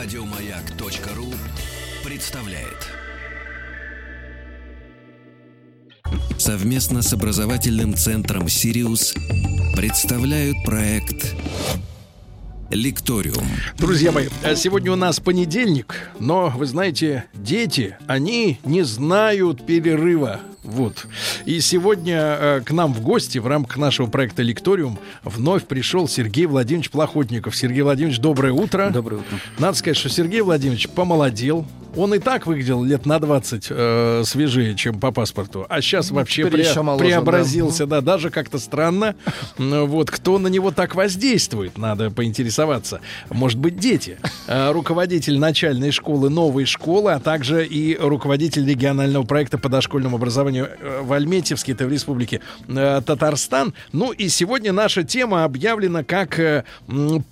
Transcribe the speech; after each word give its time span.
Радиомаяк.ру 0.00 1.34
представляет. 2.04 2.86
Совместно 6.38 7.02
с 7.02 7.12
образовательным 7.12 7.96
центром 7.96 8.48
«Сириус» 8.48 9.12
представляют 9.74 10.56
проект 10.64 11.34
Лекториум. 12.70 13.46
Друзья 13.78 14.12
мои, 14.12 14.28
а 14.42 14.54
сегодня 14.54 14.92
у 14.92 14.96
нас 14.96 15.20
понедельник, 15.20 16.10
но, 16.18 16.52
вы 16.54 16.66
знаете, 16.66 17.24
дети, 17.32 17.96
они 18.06 18.60
не 18.64 18.82
знают 18.82 19.64
перерыва. 19.64 20.40
Вот. 20.62 21.06
И 21.46 21.60
сегодня 21.60 22.18
э, 22.18 22.60
к 22.62 22.70
нам 22.72 22.92
в 22.92 23.00
гости 23.00 23.38
в 23.38 23.46
рамках 23.46 23.78
нашего 23.78 24.06
проекта 24.06 24.42
«Лекториум» 24.42 24.98
вновь 25.24 25.64
пришел 25.64 26.06
Сергей 26.06 26.44
Владимирович 26.44 26.90
Плохотников. 26.90 27.56
Сергей 27.56 27.80
Владимирович, 27.80 28.18
доброе 28.18 28.52
утро. 28.52 28.90
Доброе 28.92 29.22
утро. 29.22 29.38
Надо 29.58 29.78
сказать, 29.78 29.96
что 29.96 30.10
Сергей 30.10 30.42
Владимирович 30.42 30.88
помолодел. 30.90 31.66
Он 31.96 32.14
и 32.14 32.18
так 32.18 32.46
выглядел 32.46 32.84
лет 32.84 33.06
на 33.06 33.18
20 33.18 33.66
э, 33.70 34.22
свежее, 34.24 34.74
чем 34.74 35.00
по 35.00 35.10
паспорту. 35.10 35.66
А 35.68 35.80
сейчас 35.80 36.10
вообще 36.10 36.44
теперь 36.44 36.60
пре- 36.60 36.82
моложе, 36.82 37.04
преобразился, 37.04 37.86
да. 37.86 38.00
даже 38.00 38.30
как-то 38.30 38.58
странно. 38.58 39.16
Ну, 39.56 39.86
Вот 39.86 40.10
кто 40.10 40.38
на 40.38 40.48
него 40.48 40.70
так 40.70 40.94
воздействует, 40.94 41.78
надо 41.78 42.10
поинтересоваться. 42.10 43.00
Может 43.30 43.58
быть, 43.58 43.78
дети. 43.78 44.18
Э, 44.46 44.70
руководитель 44.70 45.38
начальной 45.38 45.90
школы, 45.90 46.30
новой 46.30 46.66
школы, 46.66 47.12
а 47.12 47.20
также 47.20 47.66
и 47.66 47.96
руководитель 47.96 48.68
регионального 48.68 49.24
проекта 49.24 49.58
по 49.58 49.68
дошкольному 49.68 50.16
образованию 50.16 50.68
э, 50.80 51.00
в 51.02 51.12
Альметьевске, 51.12 51.72
это 51.72 51.86
в 51.86 51.92
республике 51.92 52.40
э, 52.68 53.00
Татарстан. 53.04 53.74
Ну 53.92 54.12
и 54.12 54.28
сегодня 54.28 54.72
наша 54.72 55.04
тема 55.04 55.44
объявлена 55.44 56.04
как 56.04 56.38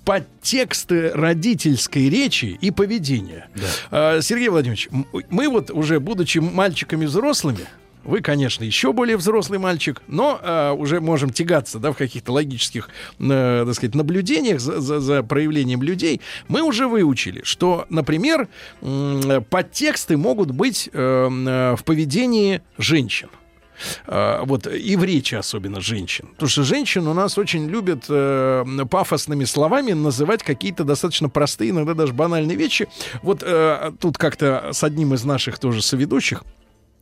подтексты 0.03 1.11
родительской 1.13 2.09
речи 2.09 2.57
и 2.59 2.71
поведения. 2.71 3.47
Э, 3.91 4.19
Сергей 4.21 4.46
Владимирович, 4.49 4.89
м- 4.91 5.05
мы 5.29 5.47
вот 5.49 5.71
уже, 5.71 5.99
будучи 5.99 6.39
мальчиками 6.39 7.05
взрослыми, 7.05 7.65
вы, 8.03 8.21
конечно, 8.21 8.63
еще 8.63 8.93
более 8.93 9.17
взрослый 9.17 9.59
мальчик, 9.59 10.01
но 10.07 10.39
э, 10.41 10.71
уже 10.71 11.01
можем 11.01 11.29
тягаться 11.29 11.77
да, 11.77 11.91
в 11.91 11.97
каких-то 11.97 12.31
логических, 12.31 12.87
э, 13.19 13.63
так 13.65 13.75
сказать, 13.75 13.95
наблюдениях 13.95 14.61
за, 14.61 14.79
за- 14.79 15.01
за 15.01 15.23
проявлением 15.23 15.83
людей. 15.83 16.21
Мы 16.47 16.61
уже 16.61 16.87
выучили, 16.87 17.41
что, 17.43 17.85
например, 17.89 18.47
м, 18.81 19.43
подтексты 19.49 20.15
могут 20.15 20.51
быть 20.51 20.89
э, 20.93 20.99
э, 21.29 21.75
в 21.75 21.83
поведении 21.83 22.61
женщин. 22.77 23.27
А, 24.05 24.43
вот 24.45 24.67
и 24.67 24.95
в 24.95 25.03
речи 25.03 25.35
особенно 25.35 25.81
женщин. 25.81 26.27
Потому 26.33 26.49
что 26.49 26.63
женщин 26.63 27.07
у 27.07 27.13
нас 27.13 27.37
очень 27.37 27.67
любят 27.67 28.05
э, 28.09 28.65
пафосными 28.89 29.45
словами 29.45 29.93
называть 29.93 30.43
какие-то 30.43 30.83
достаточно 30.83 31.29
простые, 31.29 31.71
иногда 31.71 31.93
даже 31.93 32.13
банальные 32.13 32.57
вещи. 32.57 32.87
Вот 33.21 33.43
э, 33.43 33.91
тут 33.99 34.17
как-то 34.17 34.69
с 34.73 34.83
одним 34.83 35.13
из 35.13 35.23
наших 35.23 35.59
тоже 35.59 35.81
соведущих 35.81 36.43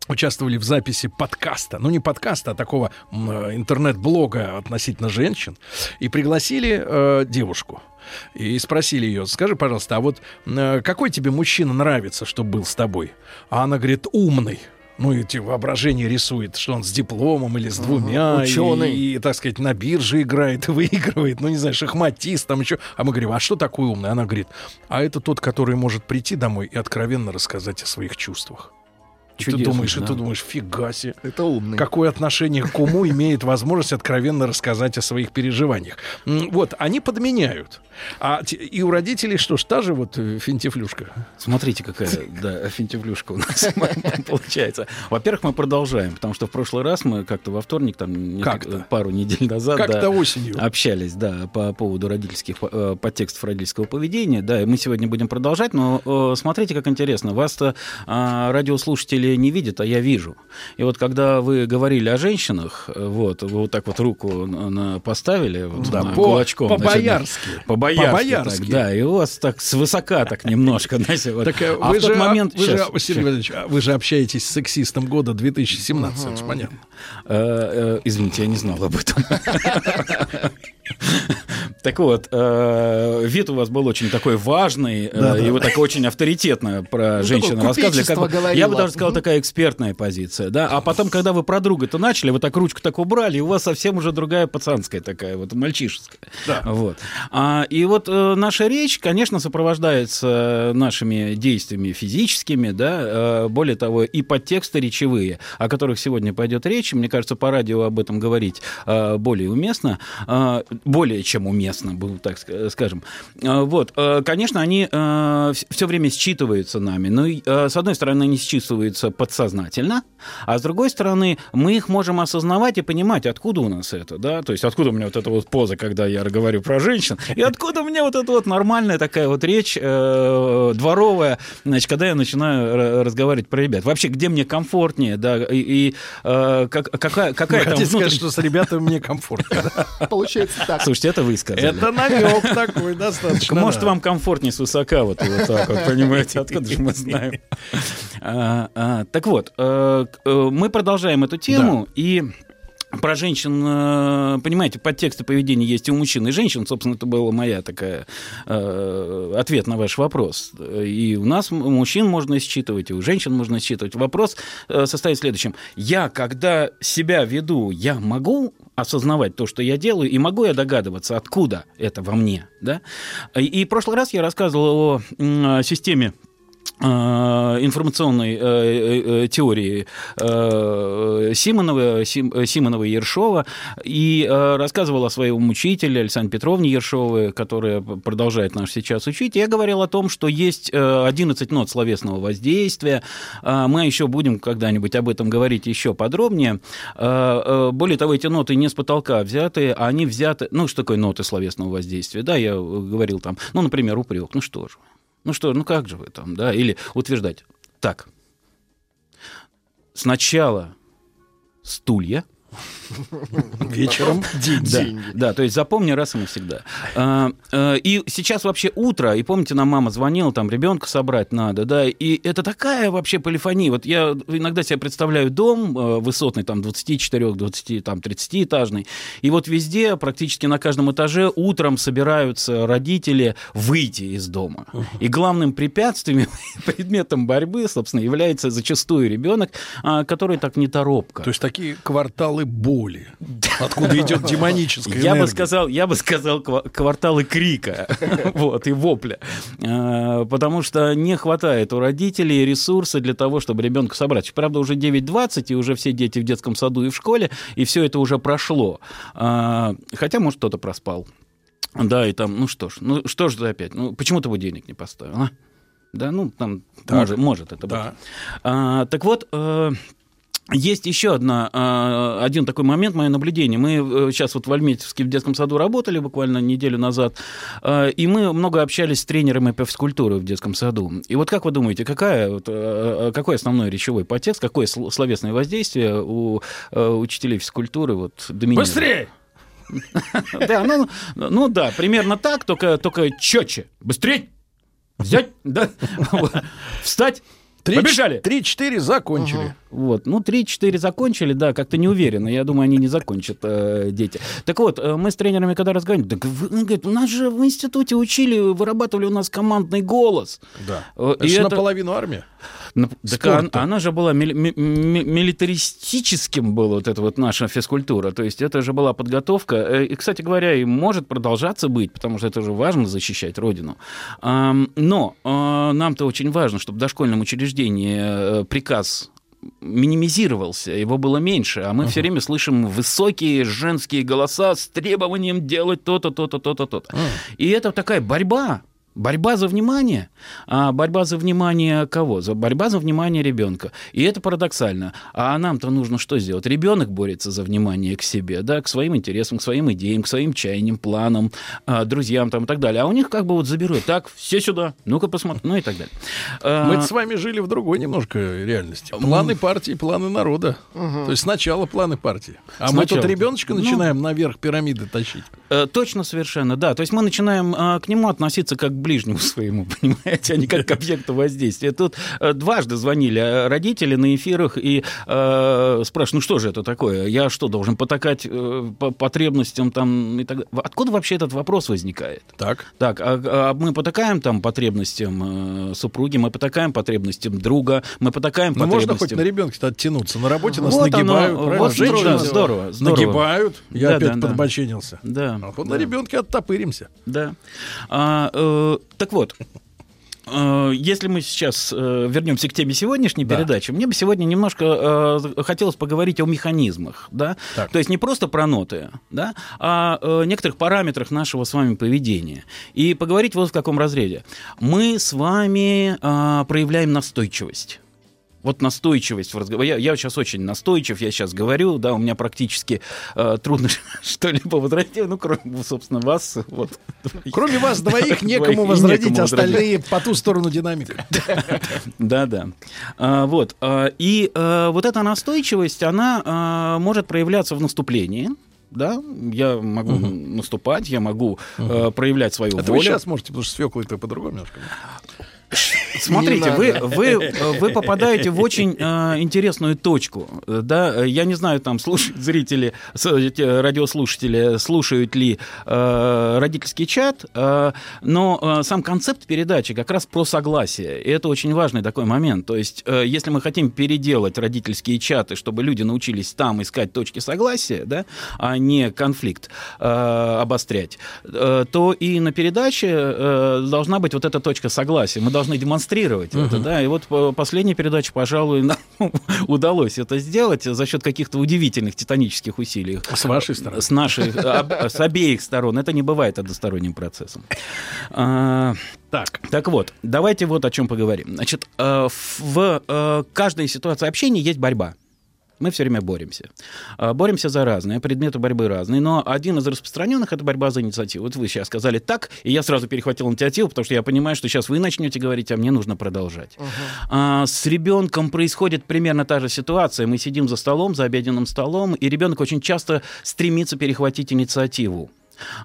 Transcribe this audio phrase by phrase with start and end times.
[0.08, 3.16] участвовали в записи подкаста, ну не подкаста, а такого э,
[3.56, 5.58] интернет-блога относительно женщин,
[6.00, 7.82] и пригласили э, девушку.
[8.36, 12.76] И спросили ее, скажи, пожалуйста, а вот э, какой тебе мужчина нравится, чтобы был с
[12.76, 13.14] тобой?
[13.50, 14.60] А она говорит, умный.
[14.98, 18.40] Ну, и эти воображение рисует, что он с дипломом или с двумя.
[18.40, 18.96] и- ученый.
[18.96, 21.42] И, так сказать, на бирже играет, выигрывает.
[21.42, 22.80] Ну, не знаю, шахматист там еще.
[22.96, 24.10] А мы говорим, а что такое умный?
[24.10, 24.48] Она говорит,
[24.88, 28.72] а это тот, который может прийти домой и откровенно рассказать о своих чувствах.
[29.38, 30.08] И ты думаешь, и да.
[30.08, 31.16] ты думаешь, фига себе.
[31.24, 31.78] Это умный.
[31.78, 35.98] Какое отношение к уму имеет возможность откровенно рассказать о своих переживаниях.
[36.26, 37.82] Вот, они подменяют.
[38.20, 41.12] А и у родителей что ж, та же вот э, финтифлюшка.
[41.38, 42.10] Смотрите, какая
[42.42, 43.68] да, финтифлюшка у нас
[44.28, 44.88] получается.
[45.10, 48.86] Во-первых, мы продолжаем, потому что в прошлый раз мы как-то во вторник, там Как-то.
[48.90, 50.56] пару недель назад, Как-то да, осенью.
[50.64, 54.42] общались, да, по поводу родительских э, подтекстов родительского поведения.
[54.42, 57.34] Да, и мы сегодня будем продолжать, но э, смотрите, как интересно.
[57.34, 57.76] Вас-то
[58.08, 58.52] а,
[59.26, 60.36] радиослушатели не видят, а я вижу.
[60.78, 65.00] И вот когда вы говорили о женщинах, э, вот, вы вот так вот руку на-
[65.00, 66.70] поставили вот, Да, на по- кулачком.
[66.70, 67.50] по-боярски.
[67.68, 68.06] По-боярски.
[68.12, 68.60] По-боярски.
[68.62, 71.46] так, да, и у вас так свысока так немножко, знаете, вот.
[71.46, 72.54] Так э, а вы в тот же, момент...
[72.56, 76.48] вы щас, же, Сергей Валерьевич, а вы же общаетесь с сексистом года 2017, это ж
[76.48, 76.78] понятно.
[77.26, 79.24] Э, э, извините, я не знал об этом.
[81.86, 86.08] Так вот, э, вид у вас был очень такой важный, э, и вы так очень
[86.08, 88.04] авторитетно про женщин такое рассказывали.
[88.04, 90.50] как бы- я бы даже сказал, такая экспертная позиция.
[90.50, 90.68] Да?
[90.68, 93.62] А потом, когда вы про друга-то начали, вы так ручку так убрали, и у вас
[93.62, 96.18] совсем уже другая пацанская такая, вот мальчишеская.
[96.48, 96.64] Да.
[96.66, 96.98] Вот.
[97.30, 104.22] А, и вот э, наша речь, конечно, сопровождается нашими действиями физическими, да, более того, и
[104.24, 106.94] подтексты речевые, о которых сегодня пойдет речь.
[106.94, 110.00] Мне кажется, по радио об этом говорить более уместно,
[110.86, 113.04] более чем уместно, был так ска- скажем.
[113.42, 117.10] Э, Вот, э, конечно, они все время считываются нами.
[117.10, 120.04] Но, э, с одной стороны, они считываются подсознательно,
[120.46, 124.42] а с другой стороны, мы их можем осознавать и понимать, откуда у нас это, да,
[124.42, 127.42] то есть откуда у меня вот эта вот поза, когда я говорю про женщин, и
[127.42, 132.16] откуда у меня вот эта вот нормальная такая вот речь э, дворовая, значит, когда я
[132.16, 133.84] начинаю ра- разговаривать про ребят.
[133.86, 138.16] Вообще, где мне комфортнее, да, и, и, э, как- какая, какая там хотите сказать, внутренняя-
[138.18, 139.64] что с ребятами мне комфортно.
[140.10, 140.82] Получается так.
[140.82, 141.70] Слушайте, это вы сказали.
[141.70, 143.60] Это намек такой достаточно.
[143.60, 147.42] Может, вам комфортнее с высока, вот, вот так вот, понимаете, откуда же мы знаем.
[148.22, 152.24] А, а, так вот, э, э, мы продолжаем эту тему, и
[153.02, 156.66] про женщин, э, понимаете, подтексты поведения есть и у мужчин, и женщин.
[156.66, 158.06] Собственно, это была моя такая
[158.46, 160.52] э, ответ на ваш вопрос.
[160.60, 163.96] И у нас у мужчин можно считывать, и у женщин можно считывать.
[163.96, 164.38] Вопрос
[164.70, 165.56] э, состоит в следующем.
[165.76, 171.18] Я, когда себя веду, я могу осознавать то, что я делаю, и могу я догадываться,
[171.18, 172.82] откуда это во мне, да?
[173.36, 176.14] И, в прошлый раз я рассказывал о системе
[176.82, 179.86] информационной э, э, э, теории
[180.18, 183.46] э, Симонова, Сим- э, Симонова и Ершова
[183.84, 189.36] и э, рассказывал о своем учителе Александре Петровне Ершовой, которая продолжает нас сейчас учить.
[189.36, 193.04] Я говорил о том, что есть э, 11 нот словесного воздействия.
[193.42, 196.60] Э, Мы еще будем когда-нибудь об этом говорить еще подробнее.
[196.96, 200.48] Э, э, Более того, эти ноты не с потолка взяты, а они взяты...
[200.52, 202.22] Ну, что такое ноты словесного воздействия?
[202.24, 204.32] Да, я э, говорил там, ну, например, упрек.
[204.34, 204.76] Ну что же,
[205.26, 206.54] Ну что, ну как же вы там, да?
[206.54, 207.44] Или утверждать,
[207.80, 208.08] так,
[209.94, 210.76] сначала
[211.64, 212.24] стулья,
[213.60, 215.02] Вечером деньги.
[215.14, 216.62] Да, да, то есть запомни раз и навсегда.
[216.96, 221.66] А, а, и сейчас вообще утро, и помните, нам мама звонила, там ребенка собрать надо,
[221.66, 223.72] да, и это такая вообще полифония.
[223.72, 228.88] Вот я иногда себе представляю дом э, высотный, там 24, 20, там 30 этажный,
[229.22, 234.66] и вот везде, практически на каждом этаже утром собираются родители выйти из дома.
[235.00, 236.28] И главным препятствием,
[236.66, 239.52] предметом борьбы, собственно, является зачастую ребенок,
[239.84, 241.24] а, который так не торопко.
[241.24, 242.75] То есть такие кварталы боли.
[243.60, 245.22] Откуда идет демоническая я энергия.
[245.22, 247.88] бы сказал, я бы сказал ква- кварталы крика,
[248.36, 249.20] вот и вопля,
[249.66, 254.34] А, потому что не хватает у родителей ресурса для того, чтобы ребенка собрать.
[254.34, 257.84] Правда, уже 9.20 и уже все дети в детском саду и в школе, и все
[257.84, 258.80] это уже прошло.
[259.14, 261.08] А, Хотя, может, кто-то проспал.
[261.74, 264.68] Да, и там, ну что ж, ну что ж ты опять, ну почему ты будильник
[264.68, 265.30] не поставил, а?
[265.92, 267.70] Да, ну там может, может это быть.
[267.72, 267.96] Да.
[268.44, 269.72] А, так вот, э,
[270.52, 273.58] есть еще одна, а, один такой момент, мое наблюдение.
[273.58, 273.78] Мы
[274.10, 277.18] э, сейчас вот в Альметьевске в детском саду работали буквально неделю назад,
[277.64, 280.92] а, и мы много общались с тренерами по физкультуре в детском саду.
[281.08, 285.34] И вот как вы думаете, какая, вот, э, какой основной речевой подтекст, какое сл- словесное
[285.34, 288.68] воздействие у э, учителей физкультуры вот, доминирует?
[288.68, 289.10] Быстрее!
[290.48, 293.66] Да, ну, ну да, примерно так, только, только четче.
[293.82, 294.30] Быстрее!
[295.00, 295.72] Взять, да,
[296.84, 297.24] встать,
[297.66, 298.20] Три- побежали.
[298.20, 299.56] Три-четыре закончили.
[299.72, 302.28] Вот, ну, 3-4 закончили, да, как-то не уверенно.
[302.30, 304.20] Я думаю, они не закончат, э, дети.
[304.46, 307.30] Так вот, э, мы с тренерами когда разговаривали, так вы, он говорит, у нас же
[307.32, 310.40] в институте учили, вырабатывали у нас командный голос.
[310.68, 310.84] Да.
[310.96, 312.24] Э, Это и ж это- наполовину армия.
[312.76, 318.12] Так она, она же была мили- ми- ми- милитаристическим была вот эта вот наша физкультура.
[318.12, 319.56] То есть это же была подготовка.
[319.56, 323.78] Э, И, кстати говоря, и может продолжаться быть, потому что это же важно защищать Родину.
[324.22, 327.98] Но э, нам-то очень важно, чтобы в дошкольном учреждении
[328.42, 329.10] э, приказ
[329.62, 335.84] минимизировался, его было меньше, а мы все время слышим высокие женские голоса с требованием делать
[335.84, 336.96] то-то, то-то, то-то, то-то.
[337.38, 338.62] И это такая борьба,
[338.96, 340.10] Борьба за внимание.
[340.48, 342.22] А борьба за внимание кого?
[342.22, 343.72] За борьба за внимание ребенка.
[343.92, 344.94] И это парадоксально.
[345.14, 346.46] А нам-то нужно что сделать?
[346.46, 350.32] Ребенок борется за внимание к себе, да, к своим интересам, к своим идеям, к своим
[350.34, 351.32] чаяниям, планам,
[351.66, 352.84] а, друзьям там и так далее.
[352.84, 353.84] А у них как бы вот заберут.
[353.86, 354.74] Так, все сюда.
[354.86, 355.42] Ну-ка посмотри.
[355.44, 355.94] Ну и так далее.
[356.42, 358.92] А, Мы с вами жили в другой немножко реальности.
[358.92, 360.56] Планы партии, планы народа.
[360.74, 362.36] То есть сначала планы партии.
[362.60, 363.02] А мы Сначала.
[363.02, 363.60] тут ребеночка Ну.
[363.60, 365.24] начинаем наверх пирамиды тащить.
[365.50, 366.74] Э, Точно, совершенно, да.
[366.74, 370.68] То есть мы начинаем э, к нему относиться как ближнему своему, понимаете, а не как
[370.68, 371.72] к объекту воздействия.
[371.72, 376.62] Тут э, дважды звонили э, родители на эфирах и э, спрашивают, ну что же это
[376.62, 377.08] такое?
[377.08, 380.50] Я что, должен потакать э, по потребностям там и так далее?
[380.64, 382.24] Откуда вообще этот вопрос возникает?
[382.38, 382.66] Так.
[382.78, 388.54] Так, а, а мы потакаем там потребностям э, супруги, мы потакаем потребностям друга, мы потакаем
[388.56, 389.18] Ну, можно потребностям...
[389.18, 390.20] хоть на ребенка оттянуться.
[390.20, 391.38] На работе нас Вот оно, нагибают.
[391.38, 391.58] правильно?
[391.58, 392.96] вот здорово, нас здорово, здорово.
[392.96, 393.64] Нагибают.
[393.72, 394.28] Я Да, опять да, да.
[394.28, 395.00] подбоченился.
[395.02, 395.40] Да.
[395.42, 395.76] А вот да.
[395.76, 396.90] на ребенке оттопыримся.
[397.06, 397.34] Да.
[397.90, 399.36] А, э, так вот.
[400.28, 403.36] э, Если мы сейчас э, вернемся к теме сегодняшней Да.
[403.36, 407.72] передачи, мне бы сегодня немножко э, хотелось поговорить о механизмах, да, Так.
[407.72, 412.44] то есть не просто про ноты, да, а о некоторых параметрах нашего с вами поведения.
[412.74, 414.24] И поговорить вот в каком разрезе.
[414.60, 415.98] Мы с вами
[416.46, 417.80] проявляем настойчивость.
[418.46, 419.70] Вот настойчивость в разговоре.
[419.70, 422.80] Я, я сейчас очень настойчив, я сейчас говорю, да, у меня практически
[423.16, 423.70] э, трудно
[424.04, 426.38] что-либо возразить, ну, кроме, собственно, вас.
[426.50, 426.80] Вот.
[427.32, 431.08] Кроме вас двоих некому возродить, остальные по ту сторону динамика.
[431.98, 432.50] Да, да.
[433.00, 433.56] А, вот.
[433.62, 438.30] а, и а, вот эта настойчивость, она а, может проявляться в наступлении.
[438.70, 443.54] Да, я могу наступать, я могу э, проявлять свою Это вы сейчас можете, потому что
[443.54, 444.60] с Феклой-то по-другому немножко.
[446.00, 450.28] Смотрите, вы, вы, вы попадаете в очень э, интересную точку.
[450.48, 457.72] Да, я не знаю, там слушают зрители, радиослушатели, слушают ли э, родительский чат, э,
[458.02, 461.02] но э, сам концепт передачи как раз про согласие.
[461.02, 462.46] И это очень важный такой момент.
[462.46, 467.20] То есть, э, если мы хотим переделать родительские чаты, чтобы люди научились там искать точки
[467.20, 468.06] согласия, да,
[468.38, 469.50] а не конфликт
[469.80, 475.22] э, обострять, э, то и на передаче э, должна быть вот эта точка согласия.
[475.22, 476.82] Мы должны демонстрировать это, да.
[476.82, 478.62] И вот по- последняя передача, пожалуй,
[479.00, 479.12] нам
[479.48, 483.00] удалось это сделать за счет каких-то удивительных титанических усилий.
[483.14, 483.82] С вашей стороны.
[483.82, 485.78] С нашей, с обеих сторон.
[485.78, 487.44] Это не бывает односторонним процессом.
[488.12, 488.76] А,
[489.12, 489.42] Так.
[489.52, 491.36] так вот, давайте вот о чем поговорим.
[491.36, 492.08] Значит, э,
[492.40, 494.94] в э, каждой ситуации общения есть борьба.
[495.60, 496.50] Мы все время боремся.
[496.98, 501.26] А, боремся за разные, предметы борьбы разные, но один из распространенных— это борьба за инициативу.
[501.26, 504.50] Вот вы сейчас сказали так, и я сразу перехватил инициативу, потому что я понимаю, что
[504.50, 506.58] сейчас вы начнете говорить, а мне нужно продолжать.
[506.58, 506.66] Uh-huh.
[507.10, 510.08] А, с ребенком происходит примерно та же ситуация.
[510.08, 515.10] Мы сидим за столом, за обеденным столом, и ребенок очень часто стремится перехватить инициативу.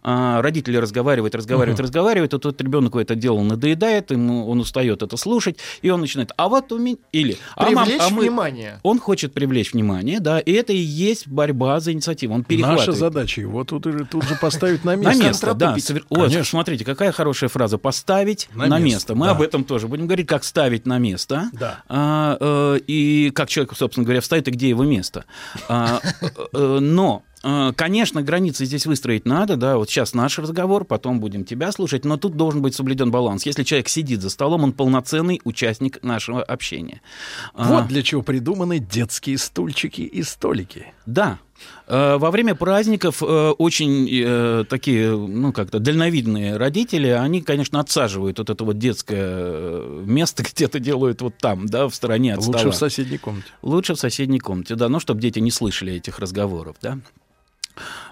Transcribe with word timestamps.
А, 0.03 0.43
родители 0.43 0.77
разговаривают, 0.77 1.35
разговаривают, 1.35 1.79
угу. 1.79 1.85
разговаривают, 1.85 2.35
а 2.35 2.39
тот 2.39 2.61
ребенку 2.61 2.99
это 2.99 3.15
дело 3.15 3.41
надоедает, 3.43 4.11
ему 4.11 4.49
он 4.49 4.61
устает 4.61 5.03
это 5.03 5.17
слушать, 5.17 5.59
и 5.83 5.91
он 5.91 6.00
начинает, 6.00 6.33
а 6.37 6.49
вот 6.49 6.73
у 6.73 6.79
меня... 6.79 6.97
Или, 7.12 7.37
а, 7.57 7.71
мам, 7.71 7.89
а 7.99 8.11
мы... 8.11 8.23
внимание. 8.23 8.81
Он 8.83 8.99
хочет 8.99 9.33
привлечь 9.33 9.73
внимание, 9.73 10.21
да, 10.21 10.39
и 10.41 10.53
это 10.53 10.73
и 10.73 10.79
есть 10.79 11.29
борьба 11.29 11.81
за 11.81 11.93
инициативу, 11.93 12.35
он. 12.35 12.47
Наша 12.49 12.93
задача 12.93 13.41
его 13.41 13.65
тут, 13.65 13.87
тут 14.11 14.25
же 14.25 14.35
поставить 14.41 14.85
на 14.85 14.97
место. 14.97 15.19
На 15.19 15.25
место, 15.25 15.55
да. 15.55 15.77
Вот, 16.11 16.33
смотрите, 16.47 16.85
какая 16.85 17.12
хорошая 17.12 17.49
фраза, 17.49 17.79
поставить 17.79 18.49
на, 18.55 18.79
место. 18.79 19.15
Мы 19.15 19.29
об 19.29 19.43
этом 19.43 19.65
тоже 19.65 19.89
будем 19.89 20.07
говорить, 20.07 20.27
как 20.27 20.45
ставить 20.45 20.87
на 20.87 20.99
место. 20.99 21.50
Да. 21.53 21.83
А, 21.89 22.37
э, 22.41 22.81
и 22.87 23.31
как 23.31 23.49
человек, 23.49 23.75
собственно 23.77 24.05
говоря, 24.05 24.21
вставит, 24.21 24.49
и 24.49 24.50
где 24.50 24.69
его 24.69 24.85
место. 24.85 25.25
А, 25.69 26.00
э, 26.21 26.27
э, 26.53 26.79
но 26.81 27.23
конечно, 27.43 28.23
границы 28.23 28.65
здесь 28.65 28.87
выстроить 28.87 29.25
надо, 29.25 29.57
да, 29.57 29.77
вот 29.77 29.89
сейчас 29.89 30.13
наш 30.13 30.39
разговор, 30.39 30.85
потом 30.85 31.21
будем 31.21 31.45
тебя 31.45 31.73
слушать, 31.73 32.05
но 32.05 32.17
тут 32.17 32.37
должен 32.37 32.61
быть 32.61 32.75
соблюден 32.75 33.11
баланс. 33.11 33.47
Если 33.47 33.63
человек 33.63 33.89
сидит 33.89 34.21
за 34.21 34.31
столом, 34.31 34.65
он 34.65 34.73
полноценный 34.73 35.41
участник 35.45 36.03
нашего 36.03 36.43
общения. 36.43 37.01
Вот 37.55 37.85
а, 37.85 37.87
для 37.87 38.03
чего 38.03 38.23
придуманы 38.23 38.79
детские 38.79 39.39
стульчики 39.39 40.03
и 40.03 40.23
столики. 40.23 40.93
Да, 41.07 41.39
э, 41.87 42.17
во 42.19 42.31
время 42.31 42.55
праздников 42.55 43.23
э, 43.23 43.27
очень 43.27 44.67
такие, 44.67 45.17
ну, 45.17 45.53
как-то 45.53 45.79
дальновидные 45.79 46.57
родители, 46.57 47.09
они, 47.09 47.41
конечно, 47.41 47.81
отсаживают 47.81 48.39
вот 48.39 48.51
это 48.51 48.65
вот 48.65 48.79
детское 48.79 49.83
место, 50.05 50.43
где-то 50.55 50.79
делают 50.79 51.23
вот 51.23 51.39
там, 51.39 51.67
да, 51.67 51.89
в 51.89 51.95
стороне 51.95 52.35
от 52.35 52.41
Лучше 52.41 52.59
стола. 52.59 52.73
в 52.73 52.77
соседней 52.77 53.19
комнате. 53.19 53.49
Лучше 53.63 53.95
в 53.95 53.99
соседней 53.99 54.41
комнате, 54.41 54.75
да, 54.75 54.89
ну, 54.89 55.01
чтобы 55.01 55.21
дети 55.21 55.39
не 55.39 55.51
слышали 55.51 55.95
этих 55.95 56.19
разговоров, 56.19 56.77
да. 56.83 56.99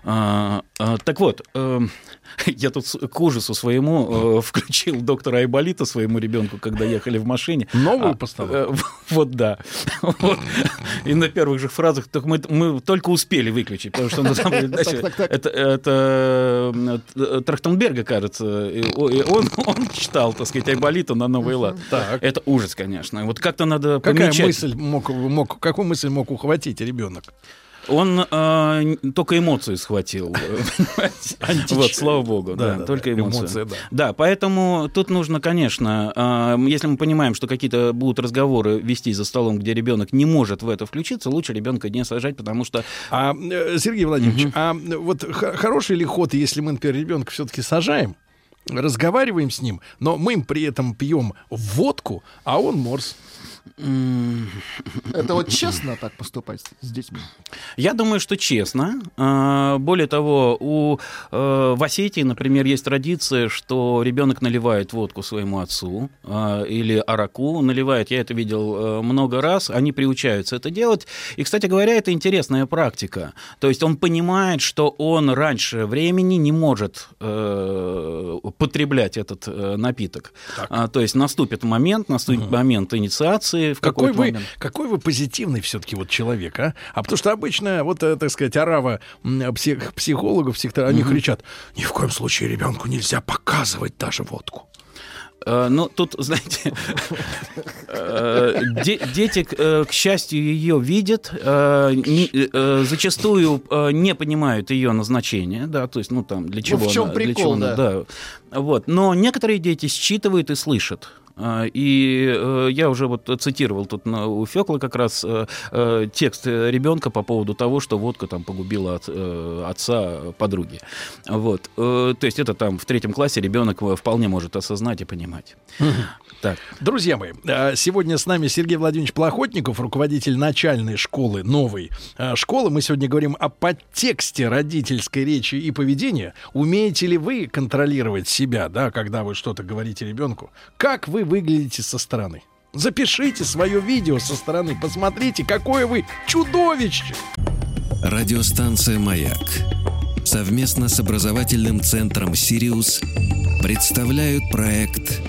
А, 0.04 0.62
а, 0.78 0.96
так 0.98 1.20
вот, 1.20 1.42
э, 1.54 1.80
я 2.46 2.70
тут 2.70 2.86
к 2.86 3.20
ужасу 3.20 3.54
своему 3.54 4.38
э, 4.38 4.40
включил 4.42 5.00
доктора 5.00 5.38
Айболита 5.38 5.84
своему 5.84 6.18
ребенку, 6.18 6.58
когда 6.58 6.84
ехали 6.84 7.18
в 7.18 7.26
машине. 7.26 7.68
Новую 7.72 8.12
а, 8.12 8.14
поставил? 8.14 8.54
Э, 8.54 8.74
вот 9.10 9.30
да. 9.32 9.58
Вот. 10.02 10.38
И 11.04 11.14
на 11.14 11.28
первых 11.28 11.60
же 11.60 11.68
фразах 11.68 12.08
так 12.08 12.24
мы, 12.24 12.40
мы 12.48 12.80
только 12.80 13.10
успели 13.10 13.50
выключить, 13.50 13.92
потому 13.92 14.10
что 14.10 14.22
ну, 14.22 14.34
там, 14.34 14.52
значит, 14.68 15.04
это, 15.18 15.48
это 15.48 16.72
э, 17.14 17.40
Трахтенберга, 17.44 18.04
кажется, 18.04 18.44
он, 18.96 19.50
он 19.66 19.88
читал, 19.92 20.32
так 20.32 20.46
сказать, 20.46 20.68
Айболита 20.68 21.14
на 21.14 21.28
новый 21.28 21.54
лад. 21.56 21.76
Так. 21.90 22.22
Это 22.22 22.42
ужас, 22.46 22.74
конечно. 22.74 23.24
Вот 23.26 23.40
как-то 23.40 23.64
надо 23.64 24.00
Какая 24.00 24.28
помечать. 24.28 24.46
мысль 24.46 24.74
мог, 24.74 25.08
мог, 25.10 25.58
какую 25.58 25.86
мысль 25.86 26.08
мог 26.08 26.30
ухватить 26.30 26.80
ребенок? 26.80 27.24
Он 27.88 28.26
э, 28.30 28.96
только 29.14 29.38
эмоции 29.38 29.74
схватил. 29.74 30.34
Вот, 31.70 31.94
слава 31.94 32.22
богу. 32.22 32.56
Да, 32.56 32.80
только 32.80 33.12
эмоции. 33.12 33.66
Да, 33.90 34.12
поэтому 34.12 34.90
тут 34.92 35.10
нужно, 35.10 35.40
конечно, 35.40 36.12
э, 36.14 36.68
если 36.68 36.86
мы 36.86 36.96
понимаем, 36.96 37.34
что 37.34 37.46
какие-то 37.46 37.92
будут 37.92 38.18
разговоры 38.18 38.78
вести 38.78 39.12
за 39.12 39.24
столом, 39.24 39.58
где 39.58 39.74
ребенок 39.74 40.12
не 40.12 40.24
может 40.24 40.62
в 40.62 40.68
это 40.68 40.86
включиться, 40.86 41.30
лучше 41.30 41.52
ребенка 41.52 41.88
не 41.88 42.04
сажать, 42.04 42.36
потому 42.36 42.64
что... 42.64 42.84
А, 43.10 43.34
э, 43.34 43.78
Сергей 43.78 44.04
Владимирович, 44.04 44.52
а 44.54 44.74
вот 44.74 45.24
хороший 45.32 45.96
ли 45.96 46.04
ход, 46.04 46.34
если 46.34 46.60
мы, 46.60 46.72
например, 46.72 46.96
ребенка 46.96 47.30
все-таки 47.32 47.62
сажаем, 47.62 48.16
разговариваем 48.70 49.50
с 49.50 49.60
ним, 49.60 49.80
но 50.00 50.16
мы 50.16 50.42
при 50.42 50.62
этом 50.62 50.94
пьем 50.94 51.34
водку, 51.50 52.22
а 52.44 52.60
он 52.60 52.76
морс? 52.76 53.16
Это 53.76 55.34
вот 55.34 55.48
честно 55.48 55.96
так 55.96 56.12
поступать 56.12 56.60
с 56.80 56.90
детьми? 56.90 57.20
Я 57.76 57.94
думаю, 57.94 58.18
что 58.18 58.36
честно. 58.36 59.00
А, 59.16 59.78
более 59.78 60.06
того, 60.06 60.56
у 60.58 60.98
э, 61.30 61.74
в 61.76 61.82
Осетии, 61.82 62.22
например, 62.22 62.66
есть 62.66 62.84
традиция, 62.84 63.48
что 63.48 64.02
ребенок 64.02 64.42
наливает 64.42 64.92
водку 64.92 65.22
своему 65.22 65.60
отцу 65.60 66.10
а, 66.24 66.64
или 66.64 67.02
араку, 67.06 67.60
наливает. 67.62 68.10
Я 68.10 68.20
это 68.20 68.34
видел 68.34 68.76
э, 68.76 69.02
много 69.02 69.40
раз. 69.40 69.70
Они 69.70 69.92
приучаются 69.92 70.56
это 70.56 70.70
делать. 70.70 71.06
И, 71.36 71.44
кстати 71.44 71.66
говоря, 71.66 71.94
это 71.94 72.12
интересная 72.12 72.66
практика. 72.66 73.32
То 73.60 73.68
есть 73.68 73.82
он 73.82 73.96
понимает, 73.96 74.60
что 74.60 74.88
он 74.98 75.30
раньше 75.30 75.86
времени 75.86 76.34
не 76.34 76.52
может 76.52 77.08
э, 77.20 78.38
потреблять 78.58 79.16
этот 79.16 79.46
напиток. 79.46 80.32
Так. 80.56 80.92
То 80.92 81.00
есть 81.00 81.14
наступит 81.14 81.62
момент, 81.62 82.08
наступит 82.08 82.42
угу. 82.42 82.56
момент 82.56 82.92
инициации 82.94 83.72
в 83.72 83.80
какой 83.80 84.12
вы, 84.12 84.18
момент. 84.18 84.46
Какой 84.58 84.88
вы 84.88 84.98
позитивный 84.98 85.60
все-таки 85.60 85.96
вот 85.96 86.08
человек, 86.08 86.58
а? 86.58 86.74
А 86.94 87.02
потому 87.02 87.16
что 87.16 87.32
обычно, 87.32 87.84
вот, 87.84 88.02
э, 88.02 88.16
так 88.16 88.30
сказать, 88.30 88.56
арава 88.56 89.00
псих, 89.54 89.94
психологов, 89.94 90.56
психологов, 90.56 90.90
они 90.90 91.02
угу. 91.02 91.10
кричат, 91.10 91.42
ни 91.76 91.82
в 91.82 91.92
коем 91.92 92.10
случае 92.10 92.48
ребенку 92.48 92.88
нельзя 92.88 93.20
показывать 93.20 93.96
даже 93.98 94.22
водку. 94.22 94.67
Э, 95.48 95.68
ну, 95.70 95.88
тут, 95.88 96.14
знаете, 96.18 96.72
э, 97.88 98.60
дети, 99.14 99.42
к 99.44 99.90
счастью, 99.90 100.42
ее 100.42 100.78
видят, 100.78 101.32
зачастую 102.88 103.62
не 103.92 104.14
понимают 104.14 104.70
ее 104.70 104.92
назначения, 104.92 105.66
да, 105.66 105.86
то 105.86 106.00
есть, 106.00 106.10
ну, 106.10 106.22
там, 106.22 106.48
для 106.48 106.60
чего 106.62 106.80
ну, 106.80 106.88
в 106.88 106.92
чем 106.92 107.04
она, 107.04 107.12
прикол, 107.14 107.56
для 107.56 107.66
чего 107.68 107.76
да. 107.76 108.04
да. 108.50 108.60
Вот. 108.60 108.86
Но 108.86 109.14
некоторые 109.14 109.58
дети 109.58 109.86
считывают 109.86 110.50
и 110.50 110.54
слышат. 110.54 111.08
А, 111.38 111.64
и 111.64 112.26
э, 112.28 112.68
я 112.72 112.90
уже 112.90 113.06
вот 113.06 113.30
цитировал 113.40 113.86
тут 113.86 114.06
у 114.06 114.44
Фекла 114.44 114.78
как 114.78 114.96
раз 114.96 115.24
э, 115.24 115.46
э, 115.70 116.08
текст 116.12 116.46
ребенка 116.46 117.10
по 117.10 117.22
поводу 117.22 117.54
того, 117.54 117.80
что 117.80 117.96
водка 117.96 118.26
там 118.26 118.42
погубила 118.42 118.96
от, 118.96 119.08
отца 119.08 120.32
подруги. 120.36 120.80
Вот. 121.28 121.70
То 121.76 122.16
есть 122.22 122.38
это 122.38 122.54
там 122.54 122.78
в 122.78 122.84
третьем 122.84 123.12
классе 123.12 123.40
ребенок 123.40 123.82
вполне 123.96 124.28
может 124.28 124.56
осознать 124.56 125.00
и 125.00 125.04
понимать. 125.04 125.56
Так. 126.40 126.58
Друзья 126.80 127.16
мои, 127.16 127.32
сегодня 127.74 128.16
с 128.16 128.26
нами 128.26 128.46
Сергей 128.46 128.76
Владимирович 128.76 129.12
Плохотников, 129.12 129.80
руководитель 129.80 130.36
начальной 130.36 130.96
школы, 130.96 131.42
новой 131.42 131.90
школы. 132.34 132.70
Мы 132.70 132.80
сегодня 132.80 133.08
говорим 133.08 133.36
о 133.38 133.48
подтексте 133.48 134.48
родительской 134.48 135.24
речи 135.24 135.56
и 135.56 135.70
поведения. 135.70 136.34
Умеете 136.52 137.06
ли 137.06 137.18
вы 137.18 137.48
контролировать 137.48 138.28
себя, 138.28 138.68
да, 138.68 138.90
когда 138.90 139.24
вы 139.24 139.34
что-то 139.34 139.62
говорите 139.62 140.06
ребенку? 140.06 140.50
Как 140.76 141.08
вы 141.08 141.24
выглядите 141.28 141.82
со 141.82 141.98
стороны. 141.98 142.42
Запишите 142.72 143.44
свое 143.44 143.80
видео 143.80 144.18
со 144.18 144.34
стороны, 144.34 144.76
посмотрите, 144.80 145.44
какое 145.44 145.86
вы 145.86 146.04
чудовище! 146.26 147.14
Радиостанция 148.02 148.98
«Маяк» 148.98 149.38
совместно 150.24 150.88
с 150.88 151.00
образовательным 151.00 151.80
центром 151.80 152.34
«Сириус» 152.34 153.00
представляют 153.62 154.42
проект 154.52 155.20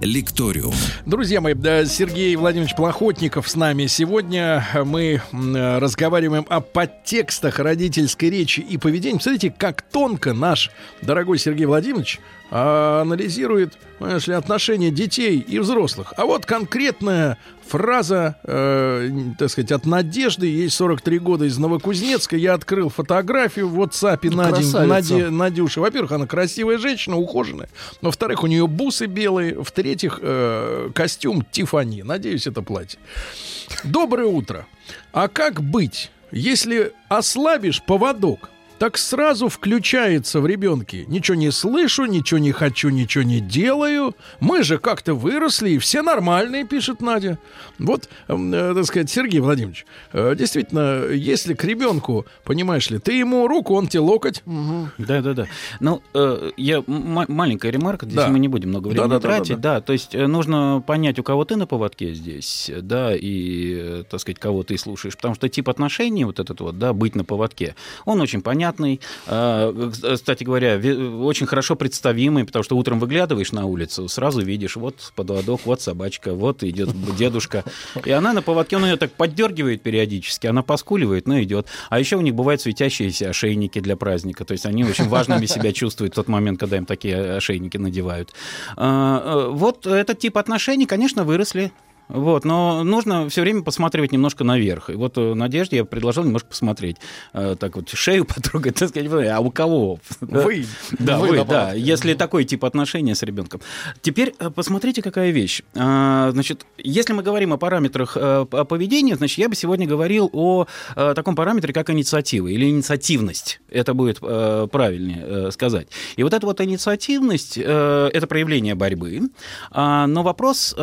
Лекториум. 0.00 0.74
Друзья 1.06 1.40
мои, 1.40 1.54
Сергей 1.54 2.34
Владимирович 2.36 2.74
Плохотников 2.74 3.48
с 3.48 3.54
нами. 3.54 3.86
Сегодня 3.86 4.66
мы 4.84 5.22
разговариваем 5.32 6.44
о 6.48 6.60
подтекстах 6.60 7.60
родительской 7.60 8.28
речи 8.28 8.60
и 8.60 8.78
поведения. 8.78 9.20
Смотрите, 9.20 9.54
как 9.56 9.82
тонко 9.82 10.34
наш 10.34 10.70
дорогой 11.02 11.38
Сергей 11.38 11.66
Владимирович 11.66 12.20
а 12.54 13.00
анализирует, 13.00 13.78
знаешь 13.98 14.26
ли, 14.26 14.34
отношения 14.34 14.90
детей 14.90 15.38
и 15.38 15.58
взрослых. 15.58 16.12
А 16.18 16.26
вот 16.26 16.44
конкретная 16.44 17.38
фраза, 17.66 18.36
э, 18.44 19.08
так 19.38 19.48
сказать, 19.48 19.72
от 19.72 19.86
Надежды. 19.86 20.46
Ей 20.46 20.68
43 20.68 21.18
года 21.18 21.46
из 21.46 21.56
Новокузнецка. 21.56 22.36
Я 22.36 22.52
открыл 22.52 22.90
фотографию 22.90 23.68
в 23.68 23.80
WhatsApp 23.80 24.28
Нади, 24.28 24.76
Нади, 24.86 25.22
Надюши. 25.30 25.80
Во-первых, 25.80 26.12
она 26.12 26.26
красивая 26.26 26.76
женщина, 26.76 27.16
ухоженная. 27.16 27.70
Во-вторых, 28.02 28.42
у 28.42 28.46
нее 28.46 28.66
бусы 28.66 29.06
белые. 29.06 29.58
В-третьих, 29.58 30.18
э, 30.20 30.90
костюм 30.94 31.46
Тифани. 31.50 32.02
Надеюсь, 32.02 32.46
это 32.46 32.60
платье. 32.60 33.00
Доброе 33.82 34.26
утро. 34.26 34.66
А 35.14 35.28
как 35.28 35.62
быть, 35.62 36.10
если 36.30 36.92
ослабишь 37.08 37.82
поводок? 37.82 38.51
Так 38.82 38.98
сразу 38.98 39.48
включается 39.48 40.40
в 40.40 40.46
ребенке. 40.48 41.04
Ничего 41.06 41.36
не 41.36 41.52
слышу, 41.52 42.04
ничего 42.04 42.38
не 42.38 42.50
хочу, 42.50 42.88
ничего 42.88 43.22
не 43.22 43.38
делаю. 43.38 44.16
Мы 44.40 44.64
же 44.64 44.76
как-то 44.78 45.14
выросли, 45.14 45.70
и 45.70 45.78
все 45.78 46.02
нормальные, 46.02 46.66
пишет 46.66 47.00
Надя. 47.00 47.38
Вот, 47.78 48.08
э, 48.26 48.72
так 48.74 48.84
сказать, 48.84 49.08
Сергей 49.08 49.38
Владимирович, 49.38 49.86
э, 50.12 50.34
действительно, 50.36 51.04
если 51.06 51.54
к 51.54 51.62
ребенку, 51.62 52.26
понимаешь 52.42 52.90
ли, 52.90 52.98
ты 52.98 53.12
ему 53.12 53.46
руку, 53.46 53.74
он 53.74 53.86
тебе 53.86 54.00
локоть. 54.00 54.42
Да, 54.98 55.22
да, 55.22 55.32
да. 55.32 55.46
Ну, 55.78 56.02
э, 56.12 56.50
я 56.56 56.82
маленькая 56.88 57.70
ремарка, 57.70 58.06
здесь 58.06 58.16
да. 58.16 58.28
мы 58.30 58.40
не 58.40 58.48
будем 58.48 58.70
много 58.70 58.88
времени 58.88 59.08
да, 59.10 59.14
да, 59.14 59.20
тратить. 59.20 59.48
Да, 59.48 59.54
да, 59.54 59.60
да. 59.60 59.74
да, 59.76 59.80
то 59.82 59.92
есть 59.92 60.12
э, 60.12 60.26
нужно 60.26 60.82
понять, 60.84 61.20
у 61.20 61.22
кого 61.22 61.44
ты 61.44 61.54
на 61.54 61.68
поводке 61.68 62.14
здесь, 62.14 62.68
да, 62.82 63.14
и, 63.14 63.76
э, 63.76 64.04
так 64.10 64.18
сказать, 64.18 64.40
кого 64.40 64.64
ты 64.64 64.76
слушаешь. 64.76 65.14
Потому 65.14 65.36
что 65.36 65.48
тип 65.48 65.68
отношений, 65.68 66.24
вот 66.24 66.40
этот 66.40 66.60
вот, 66.60 66.80
да, 66.80 66.92
быть 66.92 67.14
на 67.14 67.22
поводке, 67.22 67.76
он 68.06 68.20
очень 68.20 68.42
понятный. 68.72 69.00
Э, 69.26 69.90
кстати 70.14 70.44
говоря, 70.44 70.76
очень 70.76 71.46
хорошо 71.46 71.76
представимый, 71.76 72.44
потому 72.44 72.62
что 72.62 72.76
утром 72.76 72.98
выглядываешь 72.98 73.52
на 73.52 73.66
улицу, 73.66 74.08
сразу 74.08 74.42
видишь, 74.42 74.76
вот 74.76 75.12
подводок, 75.14 75.60
вот 75.64 75.80
собачка, 75.80 76.34
вот 76.34 76.62
идет 76.62 76.90
дедушка. 77.16 77.64
И 78.04 78.10
она 78.10 78.32
на 78.32 78.42
поводке, 78.42 78.76
он 78.76 78.84
ее 78.84 78.96
так 78.96 79.12
поддергивает 79.12 79.82
периодически, 79.82 80.46
она 80.46 80.62
поскуливает, 80.62 81.26
но 81.26 81.40
идет. 81.42 81.66
А 81.90 81.98
еще 81.98 82.16
у 82.16 82.20
них 82.20 82.34
бывают 82.34 82.60
светящиеся 82.60 83.30
ошейники 83.30 83.80
для 83.80 83.96
праздника. 83.96 84.44
То 84.44 84.52
есть 84.52 84.66
они 84.66 84.84
очень 84.84 85.08
важными 85.08 85.46
себя 85.46 85.72
чувствуют 85.72 86.14
в 86.14 86.16
тот 86.16 86.28
момент, 86.28 86.58
когда 86.58 86.76
им 86.76 86.86
такие 86.86 87.36
ошейники 87.36 87.76
надевают. 87.76 88.32
Вот 88.76 89.86
этот 89.86 90.18
тип 90.18 90.38
отношений, 90.38 90.86
конечно, 90.86 91.24
выросли. 91.24 91.72
Вот, 92.12 92.44
но 92.44 92.84
нужно 92.84 93.28
все 93.30 93.40
время 93.40 93.62
посматривать 93.62 94.12
немножко 94.12 94.44
наверх. 94.44 94.90
И 94.90 94.94
вот 94.94 95.16
э, 95.16 95.32
Надежде 95.34 95.78
я 95.78 95.84
предложил 95.86 96.24
немножко 96.24 96.48
посмотреть. 96.50 96.98
Э, 97.32 97.56
так 97.58 97.74
вот, 97.74 97.88
шею 97.88 98.24
потрогать, 98.26 98.74
так 98.74 98.90
сказать, 98.90 99.10
а 99.30 99.40
у 99.40 99.50
кого? 99.50 99.98
Вы. 100.20 100.66
Да, 100.98 101.18
вы, 101.18 101.28
вы 101.28 101.44
да, 101.44 101.72
если 101.72 102.12
такой 102.12 102.44
тип 102.44 102.66
отношения 102.66 103.14
с 103.14 103.22
ребенком. 103.22 103.62
Теперь 104.02 104.34
э, 104.38 104.50
посмотрите, 104.50 105.00
какая 105.00 105.30
вещь. 105.30 105.62
Значит, 105.72 106.66
если 106.76 107.14
мы 107.14 107.22
говорим 107.22 107.52
о 107.52 107.56
параметрах 107.56 108.16
поведения, 108.68 109.16
значит, 109.16 109.38
я 109.38 109.48
бы 109.48 109.54
сегодня 109.54 109.86
говорил 109.86 110.28
о 110.32 110.66
таком 110.94 111.34
параметре, 111.34 111.72
как 111.72 111.90
инициатива 111.90 112.48
или 112.48 112.68
инициативность. 112.68 113.60
Это 113.70 113.94
будет 113.94 114.20
правильнее 114.20 115.50
сказать. 115.50 115.88
И 116.16 116.22
вот 116.22 116.34
эта 116.34 116.46
вот 116.46 116.60
инициативность, 116.60 117.56
это 117.56 118.26
проявление 118.28 118.74
борьбы. 118.74 119.30
А, 119.70 120.06
но 120.06 120.22
вопрос 120.22 120.74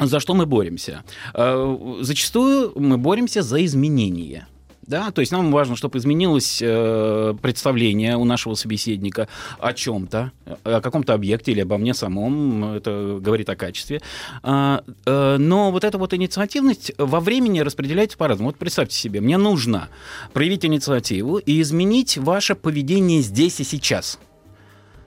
за 0.00 0.20
что 0.20 0.34
мы 0.34 0.46
боремся? 0.46 1.04
Э, 1.34 1.98
зачастую 2.00 2.72
мы 2.76 2.98
боремся 2.98 3.42
за 3.42 3.64
изменения. 3.64 4.46
Да, 4.90 5.12
то 5.12 5.20
есть 5.20 5.30
нам 5.30 5.52
важно, 5.52 5.76
чтобы 5.76 5.98
изменилось 5.98 6.58
э, 6.60 7.34
представление 7.40 8.16
у 8.16 8.24
нашего 8.24 8.54
собеседника 8.54 9.28
о 9.60 9.72
чем-то, 9.72 10.32
о 10.64 10.80
каком-то 10.80 11.14
объекте 11.14 11.52
или 11.52 11.60
обо 11.60 11.78
мне 11.78 11.94
самом. 11.94 12.64
Это 12.74 13.20
говорит 13.20 13.48
о 13.50 13.54
качестве. 13.54 14.00
А, 14.42 14.82
э, 15.06 15.36
но 15.38 15.70
вот 15.70 15.84
эта 15.84 15.96
вот 15.96 16.12
инициативность 16.12 16.90
во 16.98 17.20
времени 17.20 17.60
распределяется 17.60 18.18
по-разному. 18.18 18.48
Вот 18.48 18.58
представьте 18.58 18.96
себе, 18.96 19.20
мне 19.20 19.38
нужно 19.38 19.90
проявить 20.32 20.64
инициативу 20.64 21.36
и 21.36 21.60
изменить 21.60 22.18
ваше 22.18 22.56
поведение 22.56 23.20
здесь 23.20 23.60
и 23.60 23.64
сейчас. 23.64 24.18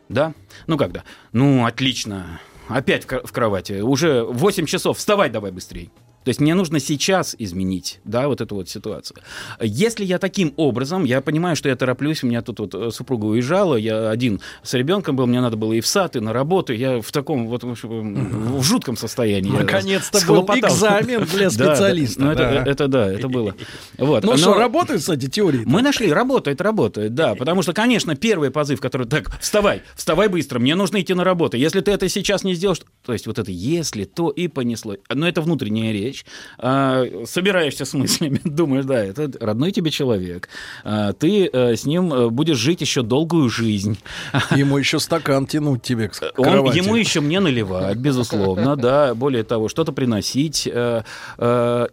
Да? 0.07 0.33
Ну 0.65 0.77
когда? 0.77 1.03
Ну, 1.33 1.65
отлично 1.65 2.39
опять 2.77 3.05
в 3.05 3.31
кровати, 3.31 3.81
уже 3.81 4.23
8 4.23 4.65
часов, 4.65 4.97
вставай 4.97 5.29
давай 5.29 5.51
быстрее. 5.51 5.89
То 6.23 6.29
есть 6.29 6.39
мне 6.39 6.55
нужно 6.55 6.79
сейчас 6.79 7.35
изменить, 7.37 7.99
да, 8.05 8.27
вот 8.27 8.41
эту 8.41 8.55
вот 8.55 8.69
ситуацию. 8.69 9.17
Если 9.61 10.05
я 10.05 10.19
таким 10.19 10.53
образом, 10.57 11.03
я 11.03 11.21
понимаю, 11.21 11.55
что 11.55 11.69
я 11.69 11.75
тороплюсь, 11.75 12.23
у 12.23 12.27
меня 12.27 12.41
тут 12.41 12.59
вот 12.59 12.75
э, 12.75 12.91
супруга 12.91 13.25
уезжала, 13.25 13.75
я 13.75 14.09
один 14.09 14.39
с 14.63 14.73
ребенком 14.73 15.15
был, 15.15 15.27
мне 15.27 15.41
надо 15.41 15.57
было 15.57 15.73
и 15.73 15.81
в 15.81 15.87
сад, 15.87 16.15
и 16.15 16.19
на 16.19 16.33
работу, 16.33 16.73
я 16.73 17.01
в 17.01 17.11
таком 17.11 17.47
вот 17.47 17.63
в 17.63 18.63
жутком 18.63 18.95
состоянии. 18.95 19.51
Наконец-то 19.51 20.25
был 20.25 20.43
экзамен 20.43 21.25
для 21.25 21.49
специалиста. 21.49 22.23
Да, 22.33 22.35
да. 22.35 22.49
Ну, 22.51 22.55
это, 22.55 22.69
это 22.69 22.87
да, 22.87 23.11
это 23.11 23.27
было. 23.27 23.55
Вот. 23.97 24.23
Ну 24.23 24.37
что, 24.37 24.53
работает, 24.53 25.01
кстати, 25.01 25.27
теория? 25.27 25.63
Мы 25.65 25.81
нашли, 25.81 26.11
работает, 26.11 26.61
работает, 26.61 27.13
да, 27.15 27.35
потому 27.35 27.61
что, 27.61 27.73
конечно, 27.73 28.15
первый 28.15 28.49
позыв, 28.49 28.79
который 28.79 29.07
так, 29.07 29.37
вставай, 29.39 29.81
вставай 29.95 30.29
быстро, 30.29 30.59
мне 30.59 30.75
нужно 30.75 31.01
идти 31.01 31.13
на 31.13 31.23
работу. 31.23 31.57
Если 31.57 31.81
ты 31.81 31.91
это 31.91 32.07
сейчас 32.07 32.43
не 32.43 32.53
сделаешь, 32.53 32.81
то 33.05 33.13
есть 33.13 33.27
вот 33.27 33.39
это 33.39 33.51
если, 33.51 34.05
то 34.05 34.29
и 34.29 34.47
понесло. 34.47 34.95
Но 35.13 35.27
это 35.27 35.41
внутренняя 35.41 35.91
речь 35.91 36.12
а, 36.57 37.05
собираешься 37.25 37.85
с 37.85 37.93
мыслями, 37.93 38.39
думаешь, 38.43 38.85
да, 38.85 39.03
это 39.03 39.31
родной 39.39 39.71
тебе 39.71 39.91
человек, 39.91 40.49
а, 40.83 41.13
ты 41.13 41.49
э, 41.51 41.75
с 41.75 41.85
ним 41.85 42.13
э, 42.13 42.29
будешь 42.29 42.57
жить 42.57 42.81
еще 42.81 43.03
долгую 43.03 43.49
жизнь. 43.49 43.97
Ему 44.55 44.77
еще 44.77 44.99
стакан 44.99 45.45
тянуть 45.45 45.81
тебе 45.81 46.09
к 46.09 46.33
кровати. 46.33 46.79
Он, 46.79 46.85
ему 46.85 46.95
еще 46.95 47.21
мне 47.21 47.39
наливать, 47.39 47.97
безусловно, 47.97 48.75
да, 48.77 49.15
более 49.15 49.43
того, 49.43 49.69
что-то 49.69 49.91
приносить. 49.91 50.69
Э, 50.71 51.03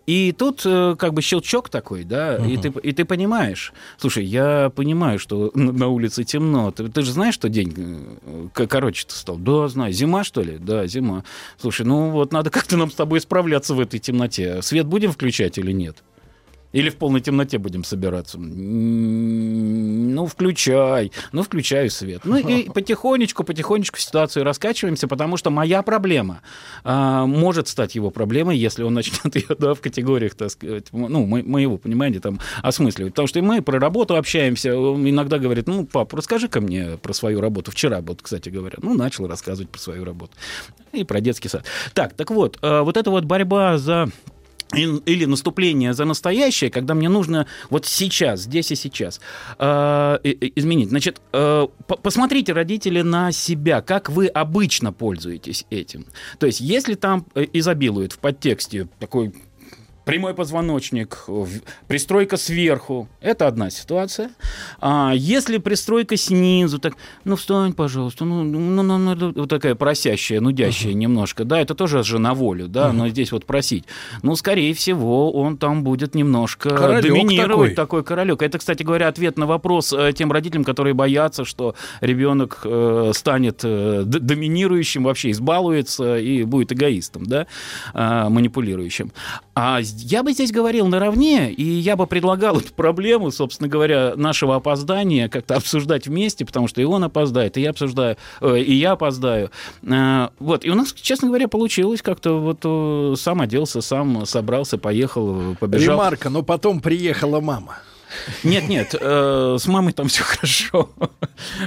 и 0.06 0.34
тут 0.36 0.62
как 0.62 1.14
бы 1.14 1.22
щелчок 1.22 1.68
такой, 1.68 2.04
да, 2.04 2.36
угу. 2.38 2.48
и, 2.48 2.56
ты, 2.56 2.72
и 2.82 2.92
ты 2.92 3.04
понимаешь, 3.04 3.72
слушай, 3.98 4.24
я 4.24 4.70
понимаю, 4.74 5.18
что 5.18 5.50
на 5.54 5.88
улице 5.88 6.24
темно, 6.24 6.70
ты, 6.70 6.88
ты 6.88 7.02
же 7.02 7.12
знаешь, 7.12 7.34
что 7.34 7.48
день 7.48 8.18
короче-то 8.54 9.14
стал? 9.14 9.36
Да, 9.36 9.68
знаю. 9.68 9.92
Зима, 9.92 10.24
что 10.24 10.42
ли? 10.42 10.58
Да, 10.58 10.86
зима. 10.86 11.24
Слушай, 11.58 11.86
ну 11.86 12.10
вот 12.10 12.32
надо 12.32 12.50
как-то 12.50 12.76
нам 12.76 12.90
с 12.90 12.94
тобой 12.94 13.20
справляться 13.20 13.74
в 13.74 13.80
этой 13.80 13.98
темноте 13.98 14.09
темноте. 14.10 14.62
Свет 14.62 14.86
будем 14.86 15.12
включать 15.12 15.58
или 15.58 15.72
нет? 15.72 16.02
Или 16.72 16.88
в 16.88 16.96
полной 16.96 17.20
темноте 17.20 17.58
будем 17.58 17.82
собираться? 17.82 18.38
Ну, 18.38 20.26
включай. 20.26 21.10
Ну, 21.32 21.42
включаю 21.42 21.90
свет. 21.90 22.22
Ну, 22.24 22.36
и 22.36 22.70
потихонечку, 22.74 23.42
потихонечку 23.42 23.98
ситуацию 23.98 24.44
раскачиваемся, 24.44 25.08
потому 25.08 25.36
что 25.36 25.50
моя 25.50 25.82
проблема 25.82 26.42
а, 26.84 27.26
может 27.26 27.66
стать 27.68 27.96
его 27.96 28.10
проблемой, 28.10 28.56
если 28.56 28.84
он 28.84 28.94
начнет 28.94 29.34
ее 29.34 29.56
да, 29.58 29.74
в 29.74 29.80
категориях, 29.80 30.34
так 30.34 30.50
сказать, 30.50 30.86
ну, 30.92 31.26
мы, 31.26 31.42
моего 31.42 31.76
понимания 31.76 32.20
там 32.20 32.38
осмысливать. 32.62 33.14
Потому 33.14 33.28
что 33.28 33.42
мы 33.42 33.62
про 33.62 33.80
работу 33.80 34.16
общаемся. 34.16 34.78
Он 34.78 35.08
иногда 35.08 35.38
говорит, 35.38 35.66
ну, 35.66 35.86
пап, 35.86 36.14
расскажи-ка 36.14 36.60
мне 36.60 36.98
про 36.98 37.12
свою 37.12 37.40
работу. 37.40 37.72
Вчера, 37.72 38.00
вот, 38.00 38.22
кстати 38.22 38.48
говоря, 38.48 38.78
ну, 38.80 38.94
начал 38.94 39.26
рассказывать 39.26 39.70
про 39.70 39.80
свою 39.80 40.04
работу. 40.04 40.32
И 40.92 41.04
про 41.04 41.20
детский 41.20 41.48
сад. 41.48 41.64
Так, 41.94 42.14
так 42.14 42.30
вот, 42.30 42.58
а, 42.62 42.82
вот 42.82 42.96
эта 42.96 43.10
вот 43.10 43.24
борьба 43.24 43.78
за 43.78 44.08
или 44.72 45.24
наступление 45.24 45.94
за 45.94 46.04
настоящее, 46.04 46.70
когда 46.70 46.94
мне 46.94 47.08
нужно 47.08 47.46
вот 47.70 47.86
сейчас, 47.86 48.42
здесь 48.42 48.70
и 48.70 48.76
сейчас 48.76 49.20
э, 49.58 50.18
изменить. 50.56 50.90
Значит, 50.90 51.20
э, 51.32 51.66
посмотрите, 52.02 52.52
родители, 52.52 53.02
на 53.02 53.32
себя, 53.32 53.80
как 53.80 54.10
вы 54.10 54.26
обычно 54.26 54.92
пользуетесь 54.92 55.66
этим. 55.70 56.06
То 56.38 56.46
есть, 56.46 56.60
если 56.60 56.94
там 56.94 57.26
э, 57.34 57.46
изобилует 57.52 58.12
в 58.12 58.18
подтексте 58.18 58.88
такой 58.98 59.34
прямой 60.10 60.34
позвоночник, 60.34 61.26
пристройка 61.86 62.36
сверху, 62.36 63.08
это 63.20 63.46
одна 63.46 63.70
ситуация. 63.70 64.30
А 64.80 65.12
если 65.14 65.58
пристройка 65.58 66.16
снизу, 66.16 66.80
так, 66.80 66.94
ну 67.24 67.36
встань, 67.36 67.72
пожалуйста, 67.74 68.24
ну, 68.24 68.42
ну, 68.42 68.82
ну, 68.82 68.98
ну 68.98 69.32
вот 69.36 69.48
такая 69.48 69.76
просящая, 69.76 70.40
нудящая 70.40 70.92
uh-huh. 70.92 70.96
немножко, 70.96 71.44
да, 71.44 71.60
это 71.60 71.76
тоже 71.76 72.02
же 72.02 72.18
на 72.18 72.34
волю, 72.34 72.66
да, 72.66 72.88
uh-huh. 72.88 72.92
но 72.92 73.08
здесь 73.08 73.30
вот 73.30 73.46
просить. 73.46 73.84
Ну, 74.22 74.34
скорее 74.34 74.74
всего, 74.74 75.30
он 75.30 75.56
там 75.56 75.84
будет 75.84 76.16
немножко 76.16 76.70
королек 76.70 77.04
доминировать, 77.04 77.76
такой. 77.76 78.00
такой 78.00 78.04
королек. 78.04 78.42
Это, 78.42 78.58
кстати 78.58 78.82
говоря, 78.82 79.06
ответ 79.06 79.38
на 79.38 79.46
вопрос 79.46 79.92
э, 79.92 80.12
тем 80.12 80.32
родителям, 80.32 80.64
которые 80.64 80.94
боятся, 80.94 81.44
что 81.44 81.76
ребенок 82.00 82.62
э, 82.64 83.12
станет 83.14 83.60
э, 83.62 84.02
доминирующим, 84.04 85.04
вообще 85.04 85.30
избалуется 85.30 86.18
и 86.18 86.42
будет 86.42 86.72
эгоистом, 86.72 87.26
да, 87.26 87.46
э, 87.94 88.28
манипулирующим. 88.28 89.12
А 89.54 89.82
я 90.02 90.22
бы 90.22 90.32
здесь 90.32 90.52
говорил 90.52 90.86
наравне, 90.86 91.52
и 91.52 91.62
я 91.62 91.96
бы 91.96 92.06
предлагал 92.06 92.58
эту 92.58 92.72
проблему, 92.72 93.30
собственно 93.30 93.68
говоря, 93.68 94.14
нашего 94.16 94.56
опоздания 94.56 95.28
как-то 95.28 95.56
обсуждать 95.56 96.06
вместе, 96.06 96.44
потому 96.44 96.68
что 96.68 96.80
и 96.80 96.84
он 96.84 97.04
опоздает, 97.04 97.56
и 97.56 97.60
я 97.60 97.70
обсуждаю, 97.70 98.16
э, 98.40 98.58
и 98.58 98.74
я 98.74 98.92
опоздаю. 98.92 99.50
Э, 99.82 100.28
вот, 100.38 100.64
и 100.64 100.70
у 100.70 100.74
нас, 100.74 100.92
честно 100.92 101.28
говоря, 101.28 101.48
получилось 101.48 102.02
как-то 102.02 102.40
вот 102.40 102.60
э, 102.64 103.14
сам 103.16 103.40
оделся, 103.40 103.80
сам 103.80 104.26
собрался, 104.26 104.78
поехал, 104.78 105.56
побежал. 105.58 105.96
Ремарка, 105.96 106.30
но 106.30 106.42
потом 106.42 106.80
приехала 106.80 107.40
мама. 107.40 107.78
Нет, 108.44 108.68
нет, 108.68 108.94
э, 108.98 109.56
с 109.58 109.66
мамой 109.66 109.92
там 109.92 110.08
все 110.08 110.22
хорошо. 110.24 110.90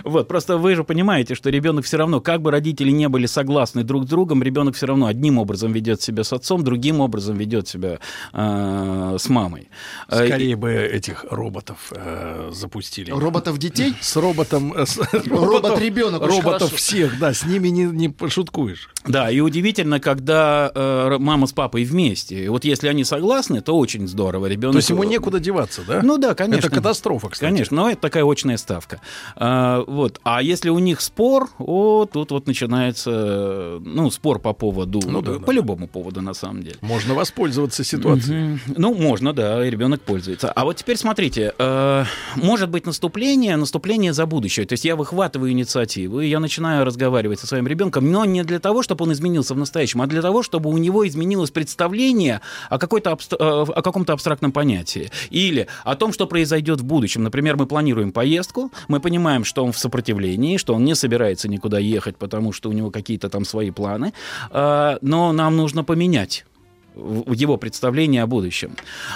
Вот, 0.04 0.28
просто 0.28 0.58
вы 0.58 0.76
же 0.76 0.84
понимаете, 0.84 1.36
что 1.36 1.50
ребенок 1.50 1.86
все 1.86 1.98
равно, 1.98 2.22
как 2.22 2.42
бы 2.42 2.52
родители 2.52 2.92
не 2.92 3.08
были 3.10 3.26
согласны 3.26 3.84
друг 3.84 4.06
с 4.06 4.08
другом, 4.08 4.44
ребенок 4.44 4.76
все 4.76 4.86
равно 4.86 5.08
одним 5.08 5.38
образом 5.38 5.72
ведет 5.72 6.02
себя 6.02 6.24
с 6.24 6.34
отцом, 6.34 6.64
другим 6.64 7.00
образом 7.00 7.38
ведет 7.38 7.68
себя 7.68 8.00
э, 8.34 9.18
с 9.20 9.30
мамой. 9.30 9.70
Э, 10.10 10.26
Скорее 10.28 10.56
бы 10.56 10.74
этих 10.74 11.26
роботов 11.30 11.92
э, 11.92 12.52
запустили. 12.54 13.12
Роботов 13.12 13.58
детей? 13.58 13.96
С 14.00 14.16
роботом... 14.16 14.74
Э, 14.74 14.86
с, 14.86 15.00
Робот-ребенок. 15.26 16.22
Роботов 16.22 16.74
всех, 16.74 17.20
да, 17.20 17.34
с 17.34 17.46
ними 17.46 17.70
не, 17.70 17.86
не 17.86 18.10
пошуткуешь. 18.10 18.90
Да, 19.06 19.30
и 19.30 19.40
удивительно, 19.40 20.00
когда 20.00 20.72
э, 20.74 21.18
мама 21.20 21.48
с 21.48 21.54
папой 21.54 21.84
вместе. 21.84 22.50
Вот 22.50 22.66
если 22.66 22.88
они 22.88 23.04
согласны, 23.04 23.62
то 23.62 23.78
очень 23.78 24.08
здорово. 24.08 24.48
Ребенок... 24.48 24.74
То 24.74 24.78
есть 24.78 24.90
ему 24.90 25.04
некуда 25.04 25.40
деваться, 25.40 25.82
да? 25.88 26.02
Ну 26.04 26.18
да, 26.18 26.33
конечно. 26.36 26.68
Это 26.68 26.76
катастрофа, 26.76 27.30
кстати. 27.30 27.50
Конечно, 27.50 27.78
но 27.78 27.90
это 27.90 28.02
такая 28.02 28.24
очная 28.26 28.58
ставка. 28.58 29.02
А, 29.36 29.84
вот. 29.86 30.20
а 30.24 30.42
если 30.42 30.70
у 30.70 30.80
них 30.80 31.02
спор, 31.02 31.50
о, 31.60 32.06
тут 32.06 32.32
вот 32.32 32.48
начинается, 32.48 33.80
ну, 33.82 34.10
спор 34.12 34.40
по 34.40 34.54
поводу, 34.54 35.02
ну, 35.06 35.22
да, 35.22 35.34
по 35.40 35.48
да. 35.48 35.54
любому 35.54 35.88
поводу, 35.88 36.22
на 36.22 36.34
самом 36.34 36.64
деле. 36.64 36.78
Можно 36.82 37.14
воспользоваться 37.14 37.84
ситуацией. 37.84 38.60
Ну, 38.68 38.94
можно, 38.94 39.34
да, 39.34 39.66
и 39.66 39.70
ребенок 39.70 40.02
пользуется. 40.02 40.52
А 40.52 40.64
вот 40.66 40.78
теперь 40.78 40.98
смотрите, 40.98 41.54
э, 41.58 42.06
может 42.36 42.70
быть 42.70 42.86
наступление, 42.86 43.56
наступление 43.58 44.14
за 44.14 44.26
будущее. 44.26 44.66
То 44.66 44.74
есть 44.74 44.86
я 44.86 44.96
выхватываю 44.96 45.52
инициативу, 45.52 46.22
и 46.22 46.28
я 46.28 46.40
начинаю 46.40 46.86
разговаривать 46.86 47.40
со 47.40 47.48
своим 47.48 47.68
ребенком, 47.68 48.12
но 48.12 48.26
не 48.26 48.44
для 48.44 48.60
того, 48.60 48.84
чтобы 48.84 49.06
он 49.06 49.14
изменился 49.14 49.54
в 49.54 49.58
настоящем, 49.58 50.02
а 50.02 50.08
для 50.08 50.22
того, 50.22 50.44
чтобы 50.44 50.70
у 50.70 50.78
него 50.78 51.08
изменилось 51.08 51.52
представление 51.52 52.42
о, 52.70 52.78
какой-то 52.78 53.12
абстр... 53.12 53.38
Э, 53.40 53.64
о 53.64 53.82
каком-то 53.82 54.14
абстрактном 54.14 54.52
понятии. 54.52 55.12
Или 55.30 55.68
о 55.84 55.96
том, 55.96 56.14
что 56.14 56.23
произойдет 56.26 56.82
в 56.82 56.86
будущем. 56.86 57.24
Например, 57.24 57.56
мы 57.58 57.66
планируем 57.66 58.12
поездку, 58.12 58.72
мы 58.88 59.00
понимаем, 59.00 59.44
что 59.44 59.66
он 59.66 59.72
в 59.72 59.78
сопротивлении, 59.78 60.58
что 60.58 60.74
он 60.76 60.84
не 60.84 60.96
собирается 60.96 61.48
никуда 61.48 61.80
ехать, 61.80 62.18
потому 62.18 62.52
что 62.52 62.70
у 62.70 62.74
него 62.74 62.92
какие-то 62.92 63.30
там 63.30 63.46
свои 63.46 63.72
планы, 63.72 64.14
э, 64.52 64.98
но 65.02 65.32
нам 65.34 65.58
нужно 65.58 65.84
поменять 65.84 66.46
его 66.96 67.58
представление 67.58 68.24
о 68.24 68.28
будущем. 68.28 68.76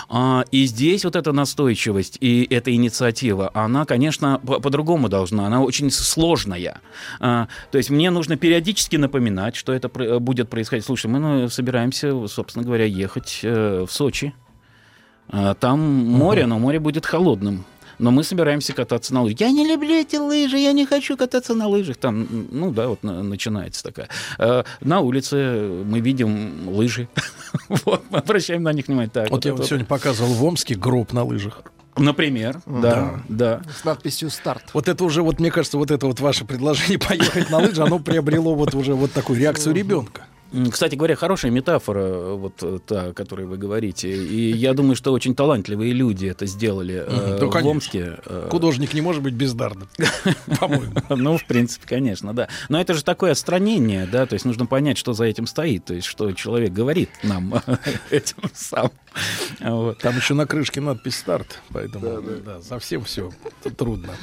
А, 0.10 0.43
и 0.52 0.65
здесь 0.65 1.06
вот 1.06 1.15
эта 1.15 1.32
настойчивость 1.32 2.17
и 2.20 2.48
эта 2.50 2.74
инициатива, 2.74 3.52
она, 3.54 3.86
конечно, 3.86 4.39
по-другому 4.39 5.10
должна, 5.10 5.48
она 5.48 5.62
очень 5.62 5.91
сложная. 5.91 6.82
А, 7.20 7.48
то 7.72 7.78
есть 7.78 7.89
мне 7.89 8.10
нужно 8.10 8.38
периодически 8.38 8.96
напоминать, 8.96 9.56
что 9.56 9.74
это 9.74 9.89
будет 10.20 10.50
происходить. 10.50 10.86
Слушай, 10.86 11.08
мы 11.08 11.20
ну, 11.20 11.50
собираемся, 11.50 12.28
собственно 12.28 12.65
говоря, 12.65 12.86
ехать 12.86 13.39
э, 13.43 13.86
в 13.88 13.91
Сочи. 13.91 14.34
А, 15.30 15.54
там 15.54 15.80
море, 15.80 16.46
но 16.46 16.60
море 16.60 16.80
будет 16.80 17.06
холодным 17.06 17.66
но 18.00 18.12
мы 18.12 18.24
собираемся 18.24 18.74
кататься 18.74 19.13
на 19.13 19.24
лыжах. 19.24 19.40
Я 19.40 19.52
не 19.52 19.68
люблю 19.68 19.96
эти 19.96 20.16
лыжи, 20.18 20.58
я 20.58 20.72
не 20.74 20.86
хочу 20.86 21.18
кататься 21.18 21.54
на 21.56 21.68
лыжах. 21.68 21.98
Там, 21.98 22.28
ну 22.52 22.72
да, 22.72 22.90
вот 22.90 23.04
начинается 23.04 23.84
такая. 23.84 24.10
Э, 24.38 24.63
на 24.82 25.02
улице 25.02 25.84
мы 25.86 26.00
видим 26.00 26.70
лыжи. 26.70 27.08
вот, 27.70 28.04
мы 28.10 28.20
обращаем 28.20 28.63
на 28.63 28.74
них 28.74 28.88
внимание. 28.88 29.10
Так, 29.10 29.30
вот, 29.30 29.38
вот 29.38 29.46
я 29.46 29.54
вам 29.54 29.63
сегодня 29.63 29.86
показывал 29.86 30.34
в 30.34 30.44
Омске 30.44 30.76
гроб 30.76 31.13
на 31.13 31.24
лыжах. 31.24 31.63
Например, 31.96 32.62
да, 32.68 33.22
да, 33.28 33.62
С 33.76 33.84
надписью 33.84 34.30
«Старт». 34.30 34.66
Вот 34.74 34.88
это 34.88 35.04
уже, 35.04 35.24
вот 35.24 35.40
мне 35.40 35.50
кажется, 35.50 35.80
вот 35.80 35.90
это 35.90 36.06
вот 36.06 36.20
ваше 36.20 36.46
предложение 36.46 37.00
поехать 37.08 37.50
на 37.50 37.58
лыжи, 37.58 37.82
оно 37.82 37.98
приобрело 37.98 38.54
вот 38.54 38.76
уже 38.76 38.94
вот 38.94 39.12
такую 39.13 39.40
реакцию 39.40 39.74
ребенка. 39.74 40.28
Кстати 40.71 40.95
говоря, 40.95 41.15
хорошая 41.15 41.51
метафора, 41.51 42.33
вот 42.33 42.62
э, 42.62 42.79
та, 42.86 43.07
о 43.07 43.13
которой 43.13 43.45
вы 43.45 43.57
говорите. 43.57 44.10
И 44.10 44.51
я 44.51 44.73
думаю, 44.73 44.95
что 44.95 45.12
очень 45.12 45.36
талантливые 45.36 45.91
люди 45.93 46.27
это 46.27 46.45
сделали 46.45 47.03
э, 47.05 47.45
в 47.45 47.65
Омске. 47.65 48.17
Э. 48.25 48.47
Художник 48.49 48.93
не 48.93 49.01
может 49.01 49.21
быть 49.21 49.33
бездарным, 49.33 49.89
по-моему. 50.60 50.93
Ну, 51.10 51.38
в 51.38 51.45
принципе, 51.45 51.86
конечно, 51.88 52.33
да. 52.33 52.47
Но 52.69 52.79
это 52.79 52.93
же 52.93 53.03
такое 53.03 53.31
отстранение, 53.31 54.07
да, 54.10 54.25
то 54.25 54.33
есть 54.33 54.45
нужно 54.45 54.65
понять, 54.65 54.97
что 54.97 55.13
за 55.13 55.25
этим 55.25 55.47
стоит, 55.47 55.86
то 55.86 55.93
есть 55.93 56.07
что 56.07 56.31
человек 56.31 56.71
говорит 56.71 57.10
нам 57.23 57.62
этим 58.10 58.38
сам. 58.53 58.91
Вот. 59.60 59.99
Там 59.99 60.15
еще 60.15 60.34
на 60.34 60.45
крышке 60.45 60.82
надпись 60.82 61.15
«Старт», 61.15 61.62
поэтому 61.71 62.06
да, 62.06 62.21
да. 62.21 62.32
Да, 62.45 62.62
совсем 62.62 63.03
все 63.03 63.32
трудно. 63.77 64.13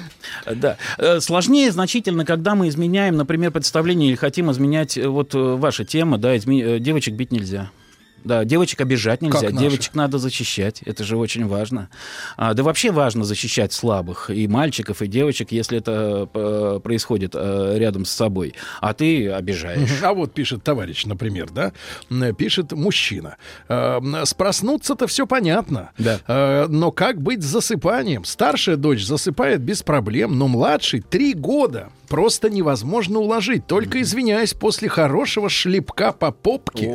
Да. 0.47 0.77
Э, 0.99 1.21
сложнее 1.21 1.71
значительно, 1.73 2.25
когда 2.25 2.55
мы 2.55 2.69
изменяем, 2.69 3.17
например, 3.17 3.51
представление 3.51 4.11
или 4.11 4.17
хотим 4.17 4.51
изменять 4.51 4.97
вот 4.97 5.35
ваша 5.35 5.85
тема, 5.85 6.19
да, 6.19 6.37
изме... 6.37 6.77
Э, 6.77 6.79
девочек 6.79 7.15
бить 7.15 7.33
нельзя. 7.33 7.71
Да, 8.25 8.45
девочек 8.45 8.81
обижать 8.81 9.21
нельзя, 9.23 9.51
девочек 9.51 9.95
надо 9.95 10.19
защищать, 10.19 10.81
это 10.83 11.05
же 11.05 11.17
очень 11.17 11.47
важно. 11.47 11.91
А, 12.37 12.55
да 12.55 12.63
вообще 12.63 12.91
важно 12.91 13.25
защищать 13.25 13.73
слабых, 13.73 14.31
и 14.31 14.49
мальчиков, 14.49 15.03
и 15.03 15.07
девочек, 15.07 15.53
если 15.53 15.79
это 15.79 16.29
э, 16.33 16.81
происходит 16.83 17.33
э, 17.35 17.75
рядом 17.77 18.07
с 18.07 18.11
собой, 18.11 18.55
а 18.81 18.95
ты 18.95 19.31
обижаешь. 19.31 20.03
А 20.03 20.13
вот 20.13 20.33
пишет 20.33 20.63
товарищ, 20.63 21.05
например, 21.07 21.51
да, 21.51 21.73
пишет 22.33 22.73
мужчина. 22.73 23.37
Э, 23.69 24.01
с 24.25 24.35
проснуться-то 24.35 25.07
все 25.07 25.27
понятно, 25.27 25.91
да. 25.99 26.21
э, 26.27 26.67
но 26.69 26.91
как 26.91 27.21
быть 27.21 27.43
с 27.43 27.47
засыпанием? 27.47 28.25
Старшая 28.25 28.77
дочь 28.77 29.05
засыпает 29.05 29.61
без 29.61 29.83
проблем, 29.83 30.39
но 30.39 30.49
младший 30.49 31.01
три 31.01 31.35
года 31.35 31.91
просто 32.15 32.49
невозможно 32.49 33.19
уложить. 33.19 33.67
Только, 33.67 34.01
извиняюсь, 34.01 34.55
после 34.55 34.89
хорошего 34.89 35.49
шлепка 35.49 36.13
по 36.13 36.31
попке 36.31 36.89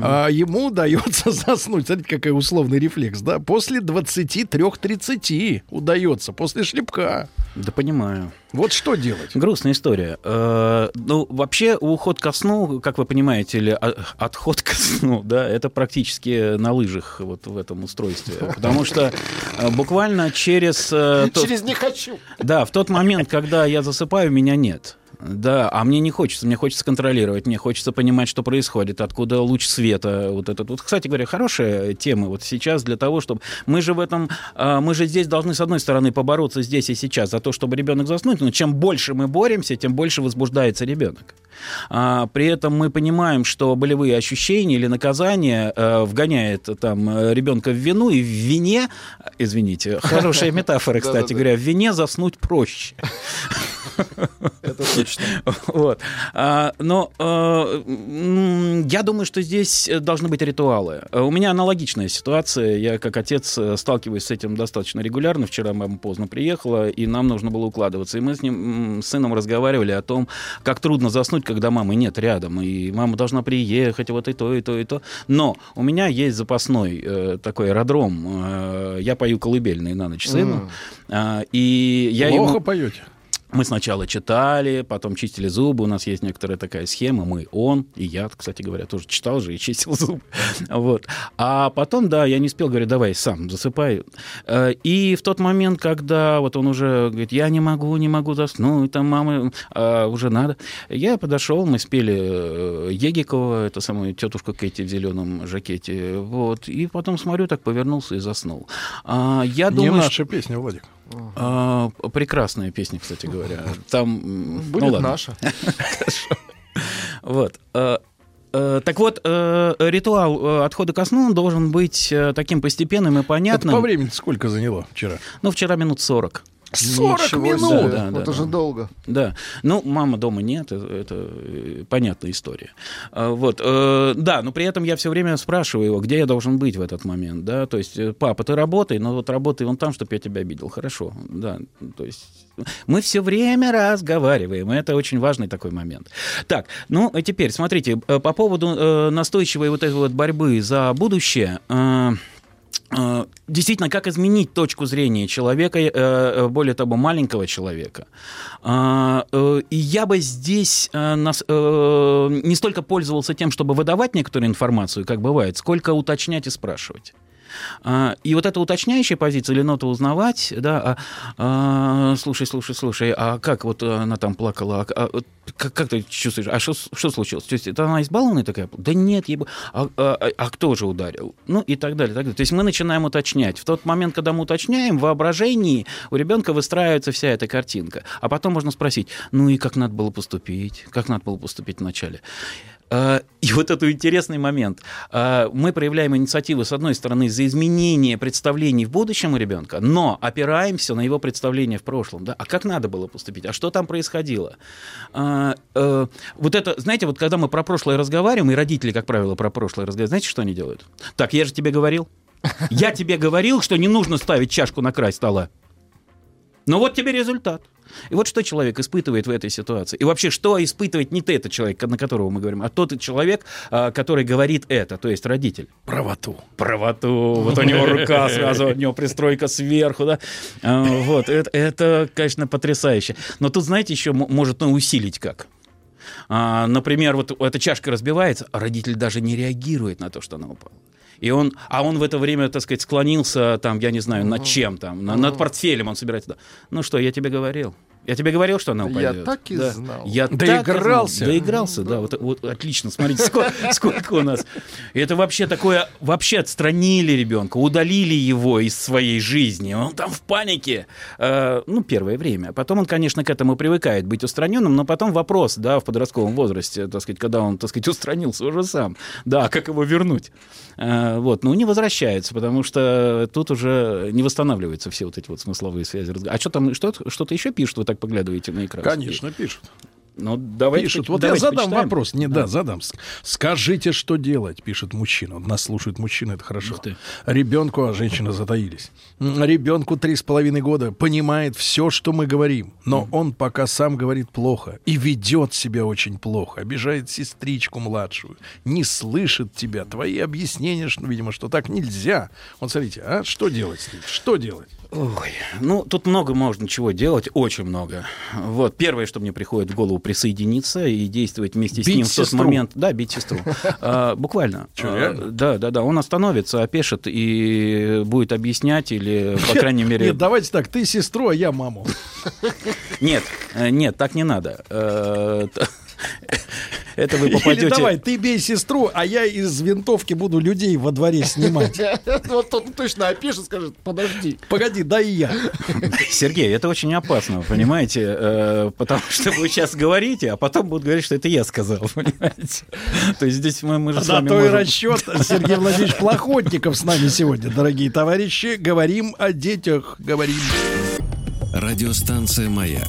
а, 0.00 0.28
ему 0.28 0.68
удается 0.68 1.30
заснуть. 1.30 1.88
Смотрите, 1.88 2.08
какой 2.08 2.30
условный 2.32 2.78
рефлекс, 2.78 3.20
да? 3.20 3.38
После 3.38 3.80
23-30 3.80 5.62
удается, 5.68 6.32
после 6.32 6.64
шлепка. 6.64 7.28
Да 7.54 7.70
понимаю. 7.70 8.32
Вот 8.52 8.72
что 8.72 8.94
делать? 8.94 9.30
Грустная 9.34 9.72
история. 9.72 10.18
Э, 10.24 10.88
ну, 10.94 11.26
вообще, 11.28 11.76
уход 11.76 12.18
ко 12.18 12.32
сну, 12.32 12.80
как 12.80 12.98
вы 12.98 13.04
понимаете, 13.04 13.58
или 13.58 13.78
отход 14.18 14.62
ко 14.62 14.74
сну, 14.74 15.22
да, 15.22 15.46
это 15.46 15.68
практически 15.68 16.56
на 16.56 16.72
лыжах 16.72 17.20
вот 17.20 17.46
в 17.46 17.56
этом 17.58 17.84
устройстве. 17.84 18.34
Потому 18.54 18.84
что 18.84 19.12
э, 19.58 19.70
буквально 19.70 20.30
через... 20.30 20.90
Э, 20.92 21.28
через 21.34 21.62
«не 21.62 21.74
хочу». 21.74 22.18
Да, 22.38 22.64
в 22.64 22.70
тот 22.70 22.88
момент, 22.88 23.28
когда 23.28 23.66
я 23.66 23.82
засыпаю, 23.82 24.30
меня 24.30 24.56
нет. 24.56 24.96
Да, 25.22 25.68
а 25.72 25.84
мне 25.84 26.00
не 26.00 26.10
хочется, 26.10 26.46
мне 26.46 26.56
хочется 26.56 26.84
контролировать, 26.84 27.46
мне 27.46 27.56
хочется 27.56 27.92
понимать, 27.92 28.28
что 28.28 28.42
происходит, 28.42 29.00
откуда 29.00 29.40
луч 29.40 29.66
света, 29.66 30.28
вот 30.30 30.48
этот. 30.48 30.68
Вот, 30.68 30.82
кстати 30.82 31.06
говоря, 31.06 31.26
хорошая 31.26 31.94
тема 31.94 32.26
вот 32.26 32.42
сейчас 32.42 32.82
для 32.82 32.96
того, 32.96 33.20
чтобы... 33.20 33.40
Мы 33.66 33.82
же 33.82 33.94
в 33.94 34.00
этом, 34.00 34.28
а, 34.56 34.80
мы 34.80 34.94
же 34.94 35.06
здесь 35.06 35.28
должны, 35.28 35.54
с 35.54 35.60
одной 35.60 35.78
стороны, 35.78 36.10
побороться 36.10 36.62
здесь 36.62 36.90
и 36.90 36.96
сейчас 36.96 37.30
за 37.30 37.38
то, 37.38 37.52
чтобы 37.52 37.76
ребенок 37.76 38.08
заснуть, 38.08 38.40
но 38.40 38.50
чем 38.50 38.74
больше 38.74 39.14
мы 39.14 39.28
боремся, 39.28 39.76
тем 39.76 39.94
больше 39.94 40.22
возбуждается 40.22 40.84
ребенок. 40.84 41.34
А, 41.88 42.26
при 42.26 42.46
этом 42.46 42.76
мы 42.76 42.90
понимаем, 42.90 43.44
что 43.44 43.76
болевые 43.76 44.16
ощущения 44.16 44.74
или 44.74 44.88
наказание 44.88 45.72
а, 45.76 46.04
вгоняет 46.04 46.68
там 46.80 47.30
ребенка 47.30 47.70
в 47.70 47.76
вину, 47.76 48.10
и 48.10 48.20
в 48.20 48.26
вине, 48.26 48.88
извините, 49.38 50.00
хорошая 50.02 50.50
метафора, 50.52 50.98
кстати 50.98 51.32
говоря, 51.32 51.54
в 51.54 51.60
вине 51.60 51.92
заснуть 51.92 52.38
проще. 52.38 52.96
Это 54.62 54.94
точно. 54.94 55.24
Вот. 55.66 56.00
А, 56.34 56.72
но 56.78 57.10
а, 57.18 57.82
я 58.88 59.02
думаю, 59.02 59.26
что 59.26 59.42
здесь 59.42 59.90
должны 60.00 60.28
быть 60.28 60.42
ритуалы. 60.42 61.02
У 61.12 61.30
меня 61.30 61.50
аналогичная 61.50 62.08
ситуация. 62.08 62.76
Я 62.76 62.98
как 62.98 63.16
отец 63.16 63.58
э, 63.58 63.76
сталкиваюсь 63.76 64.24
с 64.24 64.30
этим 64.30 64.56
достаточно 64.56 65.00
регулярно. 65.00 65.46
Вчера 65.46 65.72
мама 65.72 65.98
поздно 65.98 66.26
приехала, 66.26 66.88
и 66.88 67.06
нам 67.06 67.28
нужно 67.28 67.50
было 67.50 67.66
укладываться. 67.66 68.18
И 68.18 68.20
мы 68.20 68.34
с 68.34 68.42
ним, 68.42 69.02
с 69.02 69.08
сыном 69.08 69.34
разговаривали 69.34 69.92
о 69.92 70.02
том, 70.02 70.28
как 70.62 70.80
трудно 70.80 71.10
заснуть, 71.10 71.44
когда 71.44 71.70
мамы 71.70 71.94
нет 71.94 72.18
рядом. 72.18 72.60
И 72.60 72.90
мама 72.92 73.16
должна 73.16 73.42
приехать, 73.42 74.10
вот 74.10 74.28
и 74.28 74.32
то, 74.32 74.54
и 74.54 74.60
то, 74.60 74.78
и 74.78 74.84
то. 74.84 75.02
Но 75.28 75.56
у 75.74 75.82
меня 75.82 76.06
есть 76.06 76.36
запасной 76.36 77.02
э, 77.04 77.38
такой 77.42 77.70
аэродром. 77.70 78.26
Э, 78.44 78.98
я 79.00 79.16
пою 79.16 79.38
колыбельные 79.38 79.94
на 79.94 80.08
ночь 80.08 80.28
сыну. 80.28 80.70
Mm. 81.08 81.48
и 81.52 82.10
я 82.12 82.28
Плохо 82.28 82.52
ему... 82.52 82.60
поете? 82.60 83.02
Мы 83.52 83.64
сначала 83.64 84.06
читали, 84.06 84.82
потом 84.82 85.14
чистили 85.14 85.48
зубы. 85.48 85.84
У 85.84 85.86
нас 85.86 86.06
есть 86.06 86.22
некоторая 86.22 86.56
такая 86.56 86.86
схема. 86.86 87.24
Мы, 87.26 87.46
он 87.52 87.86
и 87.96 88.04
я, 88.04 88.30
кстати 88.34 88.62
говоря, 88.62 88.86
тоже 88.86 89.06
читал 89.06 89.40
же 89.40 89.54
и 89.54 89.58
чистил 89.58 89.94
зубы. 89.98 90.22
Вот. 90.70 91.06
А 91.36 91.68
потом, 91.70 92.08
да, 92.08 92.24
я 92.24 92.38
не 92.38 92.46
успел, 92.46 92.68
говорю, 92.68 92.86
давай 92.86 93.14
сам 93.14 93.50
засыпай. 93.50 94.02
Э, 94.46 94.72
и 94.82 95.14
в 95.16 95.22
тот 95.22 95.38
момент, 95.38 95.80
когда 95.80 96.40
вот 96.40 96.56
он 96.56 96.66
уже 96.66 97.10
говорит, 97.10 97.32
я 97.32 97.48
не 97.50 97.60
могу, 97.60 97.94
не 97.98 98.08
могу 98.08 98.34
заснуть, 98.34 98.92
там 98.92 99.06
мама 99.06 99.52
а, 99.70 100.06
уже 100.06 100.30
надо. 100.30 100.56
Я 100.88 101.18
подошел, 101.18 101.66
мы 101.66 101.78
спели 101.78 102.16
э, 102.18 102.88
Егикова, 102.92 103.66
это 103.66 103.80
самую 103.80 104.14
тетушку 104.14 104.54
Кэти 104.54 104.82
в 104.82 104.88
зеленом 104.88 105.46
жакете. 105.46 106.16
Вот. 106.16 106.68
И 106.68 106.86
потом 106.86 107.18
смотрю, 107.18 107.46
так 107.46 107.60
повернулся 107.60 108.14
и 108.14 108.18
заснул. 108.18 108.66
А, 109.04 109.42
я 109.44 109.68
не 109.68 109.76
думаю, 109.76 109.96
наша 109.96 110.10
что... 110.10 110.24
песня, 110.24 110.58
Владик. 110.58 110.84
А, 111.36 111.90
прекрасная 112.12 112.70
песня, 112.70 112.98
кстати 112.98 113.26
говоря. 113.26 113.64
Там, 113.90 114.20
ну 114.22 114.62
Будет 114.62 114.92
ну, 114.92 115.00
наша. 115.00 115.36
Вот. 117.22 117.60
А, 117.74 118.00
а, 118.52 118.80
так 118.80 118.98
вот, 118.98 119.20
э, 119.24 119.74
ритуал 119.78 120.44
э, 120.44 120.64
отхода 120.64 120.92
ко 120.92 121.04
сну 121.04 121.32
должен 121.32 121.70
быть 121.70 122.12
э, 122.12 122.32
таким 122.34 122.60
постепенным 122.60 123.18
и 123.18 123.22
понятным. 123.22 123.74
Это 123.74 123.78
по 123.78 123.82
времени 123.82 124.08
сколько 124.12 124.48
заняло 124.48 124.86
вчера? 124.92 125.18
Ну, 125.42 125.50
вчера 125.50 125.76
минут 125.76 126.00
40. 126.00 126.44
40 126.72 127.20
Ничего 127.22 127.40
минут! 127.40 127.60
себе, 127.60 127.90
Да, 127.90 128.10
да, 128.10 128.18
Это 128.20 128.26
да. 128.26 128.32
же 128.32 128.44
долго. 128.46 128.88
Да. 129.06 129.34
Ну, 129.62 129.82
мама 129.84 130.18
дома 130.18 130.42
нет, 130.42 130.72
это, 130.72 130.86
это, 130.86 131.14
э, 131.14 131.84
понятная 131.88 132.30
история. 132.30 132.70
А, 133.10 133.30
Вот. 133.30 133.60
э, 133.62 134.14
Да, 134.16 134.42
но 134.42 134.52
при 134.52 134.64
этом 134.64 134.84
я 134.84 134.96
все 134.96 135.10
время 135.10 135.36
спрашиваю 135.36 135.86
его, 135.86 136.00
где 136.00 136.18
я 136.18 136.26
должен 136.26 136.58
быть 136.58 136.76
в 136.76 136.80
этот 136.80 137.04
момент, 137.04 137.44
да, 137.44 137.66
то 137.66 137.78
есть, 137.78 137.98
э, 137.98 138.12
папа, 138.12 138.44
ты 138.44 138.54
работай, 138.54 138.98
но 138.98 139.14
вот 139.14 139.30
работай 139.30 139.66
вон 139.66 139.76
там, 139.76 139.92
чтобы 139.92 140.14
я 140.14 140.18
тебя 140.18 140.40
обидел. 140.40 140.68
Хорошо, 140.68 141.12
да, 141.28 141.58
то 141.96 142.04
есть 142.04 142.24
мы 142.86 143.00
все 143.00 143.20
время 143.22 143.72
разговариваем, 143.72 144.72
и 144.72 144.76
это 144.76 144.94
очень 144.96 145.18
важный 145.18 145.48
такой 145.48 145.70
момент. 145.70 146.10
Так, 146.46 146.66
ну, 146.88 147.10
а 147.12 147.22
теперь, 147.22 147.50
смотрите, 147.50 148.00
э, 148.06 148.18
по 148.18 148.32
поводу 148.32 148.68
э, 148.68 149.10
настойчивой 149.10 149.70
вот 149.70 149.82
этой 149.82 149.94
вот 149.94 150.12
борьбы 150.12 150.60
за 150.62 150.92
будущее, 150.94 151.58
э, 151.68 151.82
Э, 151.92 152.12
Действительно, 153.48 153.88
как 153.88 154.06
изменить 154.06 154.52
точку 154.54 154.86
зрения 154.86 155.26
человека, 155.26 155.78
э, 155.78 155.90
э, 155.94 156.48
более 156.48 156.74
того, 156.74 156.96
маленького 156.96 157.46
человека. 157.46 158.06
Э, 158.64 159.62
И 159.70 159.76
я 159.76 160.06
бы 160.06 160.20
здесь 160.20 160.90
э, 160.92 161.16
э, 161.48 162.28
не 162.44 162.54
столько 162.54 162.82
пользовался 162.82 163.34
тем, 163.34 163.50
чтобы 163.50 163.74
выдавать 163.74 164.14
некоторую 164.14 164.48
информацию, 164.48 165.04
как 165.06 165.20
бывает, 165.20 165.56
сколько 165.56 165.92
уточнять 165.92 166.46
и 166.46 166.50
спрашивать. 166.50 167.14
А, 167.82 168.16
И 168.22 168.34
вот 168.34 168.46
эта 168.46 168.60
уточняющая 168.60 169.16
позиция, 169.16 169.54
или 169.54 169.62
нота 169.62 169.86
узнавать, 169.86 170.52
да, 170.56 170.96
а, 171.36 172.12
а, 172.12 172.16
слушай, 172.16 172.46
слушай, 172.46 172.74
слушай, 172.74 173.12
а 173.16 173.38
как 173.38 173.64
вот 173.64 173.82
она 173.82 174.16
там 174.16 174.34
плакала, 174.34 174.86
а, 174.94 175.08
а, 175.14 175.20
как, 175.56 175.72
как 175.72 175.88
ты 175.88 176.02
чувствуешь, 176.08 176.48
а 176.48 176.58
что, 176.60 176.72
что 176.72 177.10
случилось? 177.10 177.44
То 177.44 177.54
есть 177.54 177.66
это 177.66 177.84
она 177.84 178.02
избалованная 178.02 178.44
такая? 178.44 178.68
Да 178.76 178.94
нет, 178.94 179.28
ей 179.28 179.38
а, 179.72 179.88
а- 179.96 180.16
а- 180.20 180.30
а 180.36 180.50
кто 180.50 180.74
же 180.74 180.86
ударил? 180.86 181.34
Ну 181.46 181.60
и 181.62 181.76
так 181.76 181.96
далее, 181.96 182.14
так 182.14 182.24
далее. 182.24 182.36
То 182.36 182.42
есть 182.42 182.52
мы 182.52 182.62
начинаем 182.62 183.04
уточнять. 183.04 183.58
В 183.58 183.64
тот 183.64 183.84
момент, 183.84 184.14
когда 184.14 184.32
мы 184.32 184.42
уточняем, 184.42 184.98
в 184.98 185.02
воображении 185.02 185.86
у 186.10 186.16
ребенка 186.16 186.52
выстраивается 186.52 187.12
вся 187.12 187.28
эта 187.28 187.46
картинка. 187.46 188.04
А 188.20 188.28
потом 188.28 188.52
можно 188.52 188.70
спросить, 188.70 189.08
ну 189.32 189.48
и 189.48 189.58
как 189.58 189.76
надо 189.76 189.94
было 189.94 190.10
поступить? 190.10 190.84
Как 190.90 191.08
надо 191.08 191.24
было 191.24 191.36
поступить 191.36 191.80
вначале? 191.80 192.20
А, 192.92 193.22
И 193.40 193.52
вот 193.54 193.70
этот 193.70 193.90
интересный 193.90 194.36
момент. 194.36 194.80
А, 195.10 195.48
Мы 195.52 195.72
проявляем 195.72 196.14
инициативу, 196.14 196.64
с 196.64 196.72
одной 196.72 196.94
стороны, 196.94 197.30
за 197.30 197.46
изменение 197.46 198.18
представлений 198.18 198.84
в 198.84 198.90
будущем 198.90 199.32
у 199.32 199.36
ребенка, 199.38 199.80
но 199.80 200.18
опираемся 200.20 200.94
на 200.94 201.00
его 201.00 201.18
представления 201.18 201.78
в 201.78 201.82
прошлом. 201.84 202.24
Да? 202.24 202.34
А 202.38 202.44
как 202.44 202.64
надо 202.64 202.88
было 202.88 203.06
поступить? 203.06 203.46
А 203.46 203.54
что 203.54 203.70
там 203.70 203.86
происходило? 203.86 204.56
А, 205.14 205.54
э, 205.74 206.06
Вот 206.36 206.54
это, 206.54 206.74
знаете, 206.76 207.06
вот 207.06 207.18
когда 207.18 207.38
мы 207.38 207.48
про 207.48 207.62
прошлое 207.62 207.96
разговариваем, 207.96 208.50
и 208.50 208.54
родители, 208.54 208.92
как 208.92 209.06
правило, 209.06 209.34
про 209.36 209.48
прошлое 209.50 209.86
разговаривают, 209.86 210.10
знаете, 210.10 210.28
что 210.28 210.42
они 210.42 210.52
делают? 210.52 210.84
Так, 211.16 211.32
я 211.32 211.46
же 211.46 211.52
тебе 211.52 211.70
говорил. 211.70 212.08
Я 212.70 212.90
тебе 212.90 213.16
говорил, 213.16 213.62
что 213.62 213.76
не 213.76 213.88
нужно 213.88 214.18
ставить 214.18 214.50
чашку 214.50 214.82
на 214.82 214.92
край 214.92 215.12
стола. 215.12 215.48
Но 216.66 216.78
вот 216.78 216.94
тебе 216.94 217.12
результат. 217.12 217.62
И 218.10 218.14
вот 218.14 218.26
что 218.26 218.42
человек 218.42 218.78
испытывает 218.78 219.26
в 219.26 219.30
этой 219.30 219.50
ситуации. 219.50 219.96
И 219.96 220.04
вообще, 220.04 220.30
что 220.30 220.62
испытывает 220.62 221.12
не 221.12 221.20
ты, 221.20 221.34
этот 221.34 221.52
человек, 221.52 221.82
на 221.82 221.98
которого 221.98 222.30
мы 222.30 222.40
говорим, 222.40 222.62
а 222.62 222.68
тот 222.68 222.98
человек, 223.00 223.44
а, 223.70 223.90
который 223.90 224.24
говорит 224.24 224.64
это, 224.68 224.96
то 224.96 225.08
есть 225.08 225.26
родитель. 225.26 225.68
Правоту. 225.84 226.36
Правоту. 226.56 227.34
Вот 227.34 227.58
у 227.58 227.62
него 227.64 227.86
рука 227.86 228.28
сразу, 228.28 228.68
у 228.68 228.74
него 228.74 228.92
пристройка 228.92 229.48
сверху, 229.48 230.04
да. 230.04 230.18
А, 230.62 230.84
Вот, 230.84 231.28
это, 231.28 231.50
это, 231.52 232.08
конечно, 232.14 232.46
потрясающе. 232.46 233.16
Но 233.40 233.48
тут, 233.48 233.64
знаете, 233.64 233.92
еще 233.92 234.12
может 234.12 234.60
ну, 234.60 234.72
усилить 234.72 235.18
как. 235.18 235.46
А, 236.28 236.66
Например, 236.66 237.16
вот 237.16 237.40
эта 237.40 237.58
чашка 237.58 237.90
разбивается, 237.90 238.46
а 238.52 238.60
родитель 238.60 238.94
даже 238.94 239.20
не 239.20 239.36
реагирует 239.36 240.00
на 240.00 240.10
то, 240.10 240.20
что 240.20 240.36
она 240.36 240.46
упала. 240.46 240.72
И 241.22 241.30
он, 241.30 241.52
а 241.68 241.82
он 241.82 241.98
в 241.98 242.02
это 242.02 242.18
время, 242.18 242.48
так 242.48 242.62
сказать, 242.62 242.82
склонился, 242.82 243.58
там, 243.58 243.78
я 243.78 243.90
не 243.90 244.00
знаю, 244.00 244.26
над 244.26 244.44
чем 244.44 244.76
там, 244.78 245.04
на- 245.04 245.16
над 245.16 245.38
портфелем 245.38 245.88
он 245.88 245.94
собирается. 245.96 246.36
Ну 246.70 246.82
что, 246.82 246.98
я 246.98 247.12
тебе 247.12 247.30
говорил. 247.30 247.74
Я 248.06 248.16
тебе 248.16 248.32
говорил, 248.32 248.58
что 248.58 248.72
она 248.72 248.84
Я 248.84 248.90
упадет. 248.90 249.24
так 249.24 249.40
и 249.50 249.56
Да. 249.56 249.70
знал. 249.70 250.02
Я 250.06 250.26
Доигрался. 250.28 250.64
так 250.64 251.06
и 251.06 251.10
знал. 251.18 251.28
Доигрался, 251.28 251.82
да. 251.84 252.00
Вот, 252.00 252.20
вот 252.20 252.44
отлично. 252.44 252.90
Смотрите, 252.90 253.22
сколько, 253.24 253.52
сколько 253.72 254.12
у 254.14 254.22
нас. 254.22 254.44
Это 254.92 255.14
вообще 255.14 255.46
такое... 255.46 255.88
Вообще 256.00 256.38
отстранили 256.40 257.12
ребенка, 257.12 257.58
удалили 257.58 258.14
его 258.14 258.58
из 258.58 258.76
своей 258.76 259.20
жизни. 259.20 259.72
Он 259.74 259.94
там 259.94 260.10
в 260.10 260.20
панике. 260.22 260.86
Э, 261.18 261.62
ну, 261.66 261.82
первое 261.82 262.18
время. 262.18 262.52
Потом 262.52 262.80
он, 262.80 262.86
конечно, 262.86 263.22
к 263.22 263.30
этому 263.30 263.54
привыкает, 263.56 264.06
быть 264.06 264.24
устраненным, 264.24 264.74
но 264.74 264.84
потом 264.84 265.12
вопрос, 265.12 265.56
да, 265.56 265.78
в 265.78 265.84
подростковом 265.84 266.34
возрасте, 266.34 266.88
так 266.88 267.02
сказать, 267.02 267.20
когда 267.20 267.40
он, 267.40 267.56
так 267.58 267.70
сказать, 267.70 267.86
устранился 267.88 268.44
уже 268.44 268.64
сам. 268.64 268.96
Да, 269.24 269.48
как 269.48 269.68
его 269.68 269.84
вернуть? 269.84 270.32
Э, 270.76 271.18
вот, 271.18 271.44
ну, 271.44 271.54
не 271.54 271.64
возвращается, 271.64 272.34
потому 272.34 272.64
что 272.64 273.28
тут 273.32 273.52
уже 273.52 274.10
не 274.12 274.22
восстанавливаются 274.24 274.90
все 274.90 275.04
вот 275.04 275.18
эти 275.18 275.28
вот 275.28 275.38
смысловые 275.40 275.84
связи. 275.84 276.12
А 276.26 276.36
что 276.38 276.50
там, 276.50 276.74
что, 276.74 276.92
что-то 277.06 277.32
еще 277.34 277.52
пишут, 277.52 277.78
вы 277.78 277.84
так 277.92 278.00
поглядываете 278.00 278.52
на 278.52 278.66
экран? 278.66 278.84
Конечно, 278.84 279.30
пишут. 279.32 279.62
Ну, 280.14 280.36
давайте, 280.36 280.88
Пишут. 280.88 281.08
Вот 281.08 281.22
я 281.22 281.28
давайте 281.28 281.40
задам 281.40 281.56
почитаем. 281.64 281.82
вопрос. 281.84 282.12
Не, 282.12 282.28
да, 282.28 282.46
задам. 282.46 282.82
С- 282.82 282.92
Скажите, 283.22 283.92
что 283.92 284.16
делать, 284.16 284.62
пишет 284.62 284.92
мужчина. 284.92 285.36
Вот 285.36 285.46
Нас 285.46 285.62
слушают 285.62 285.98
мужчины, 285.98 286.32
это 286.34 286.44
хорошо. 286.44 286.76
Ребенку, 287.24 287.84
а 287.84 287.94
женщины 287.94 288.30
затаились. 288.30 288.90
Ребенку 289.18 289.96
три 289.96 290.14
с 290.14 290.22
половиной 290.22 290.60
года 290.60 290.92
понимает 290.92 291.56
все, 291.56 291.88
что 291.88 292.12
мы 292.12 292.26
говорим, 292.26 292.74
но 292.84 293.08
он 293.10 293.32
пока 293.32 293.66
сам 293.66 293.96
говорит 293.96 294.28
плохо 294.30 294.80
и 294.84 294.98
ведет 294.98 295.54
себя 295.54 295.86
очень 295.86 296.18
плохо, 296.18 296.60
обижает 296.60 297.08
сестричку 297.08 297.80
младшую, 297.80 298.36
не 298.66 298.84
слышит 298.84 299.54
тебя, 299.54 299.86
твои 299.86 300.18
объяснения, 300.18 300.90
что, 300.90 301.06
видимо, 301.06 301.32
что 301.32 301.48
так 301.48 301.70
нельзя. 301.70 302.28
Вот 302.60 302.70
смотрите, 302.70 303.00
а 303.00 303.24
что 303.24 303.48
делать? 303.48 303.88
Что 304.06 304.36
делать? 304.36 304.68
Ой, 304.94 305.30
ну, 305.62 305.84
тут 305.84 306.06
много 306.06 306.34
можно 306.34 306.68
чего 306.68 306.90
делать, 306.92 307.26
очень 307.32 307.64
много. 307.64 308.04
Вот, 308.34 308.76
первое, 308.76 309.06
что 309.06 309.20
мне 309.20 309.32
приходит 309.32 309.70
в 309.70 309.74
голову, 309.74 309.98
присоединиться 309.98 310.86
и 310.86 311.06
действовать 311.06 311.54
вместе 311.54 311.82
с 311.82 311.86
Бить 311.86 311.96
ним 311.96 312.04
в 312.04 312.14
тот 312.14 312.26
сестру. 312.26 312.44
момент. 312.44 312.72
Да, 312.74 312.92
бить 312.92 313.10
сестру. 313.12 313.38
А, 313.80 314.14
Буквально. 314.16 314.68
Чё, 314.74 314.88
А? 314.92 315.14
Да, 315.30 315.56
да, 315.56 315.70
да. 315.70 315.82
Он 315.82 315.98
остановится, 315.98 316.62
опешит 316.62 317.06
и 317.06 318.02
будет 318.04 318.32
объяснять 318.32 318.92
или, 318.92 319.38
по 319.50 319.54
крайней 319.58 319.84
мере... 319.84 320.06
Нет, 320.08 320.18
давайте 320.18 320.50
так, 320.50 320.68
ты 320.68 320.84
сестру, 320.84 321.28
а 321.28 321.34
я 321.34 321.52
маму. 321.52 321.86
Нет, 323.00 323.22
э, 323.54 323.70
нет, 323.70 323.96
так 323.96 324.14
не 324.14 324.24
надо. 324.24 324.62
Это 326.96 327.16
вы 327.16 327.28
Или 327.28 327.34
попадете... 327.34 327.68
давай, 327.68 327.98
ты 327.98 328.16
бей 328.16 328.38
сестру, 328.38 328.90
а 328.92 329.04
я 329.06 329.24
из 329.24 329.60
винтовки 329.60 330.14
буду 330.14 330.38
людей 330.38 330.76
во 330.76 330.90
дворе 330.92 331.24
снимать. 331.24 331.80
Вот 332.28 332.52
он 332.54 332.72
точно 332.72 333.08
опишет, 333.08 333.44
скажет, 333.46 333.74
подожди. 333.84 334.38
Погоди, 334.48 334.82
да 334.82 335.00
и 335.00 335.10
я. 335.10 335.30
Сергей, 336.10 336.54
это 336.54 336.68
очень 336.68 336.92
опасно, 336.94 337.42
понимаете? 337.42 338.02
Э, 338.18 338.70
Потому 338.76 339.00
что 339.08 339.30
вы 339.32 339.48
сейчас 339.48 339.74
говорите, 339.74 340.30
а 340.32 340.36
потом 340.36 340.68
будут 340.68 340.84
говорить, 340.84 341.04
что 341.04 341.14
это 341.14 341.28
я 341.28 341.44
сказал, 341.44 341.78
понимаете? 341.94 342.64
То 343.18 343.26
есть 343.26 343.38
здесь 343.38 343.62
мы, 343.62 343.78
мы 343.78 343.92
же 343.92 344.02
с 344.02 344.08
вами 344.08 344.28
можем- 344.28 344.54
расчет. 344.54 345.04
Сергей 345.22 345.56
Владимирович 345.56 345.96
Плохотников 345.96 346.76
с 346.76 346.84
нами 346.84 347.08
сегодня, 347.08 347.50
дорогие 347.50 347.90
товарищи. 347.90 348.56
Говорим 348.58 349.14
о 349.18 349.32
детях, 349.32 349.96
говорим. 349.98 350.36
Радиостанция 351.52 352.48
«Маяк» 352.48 352.88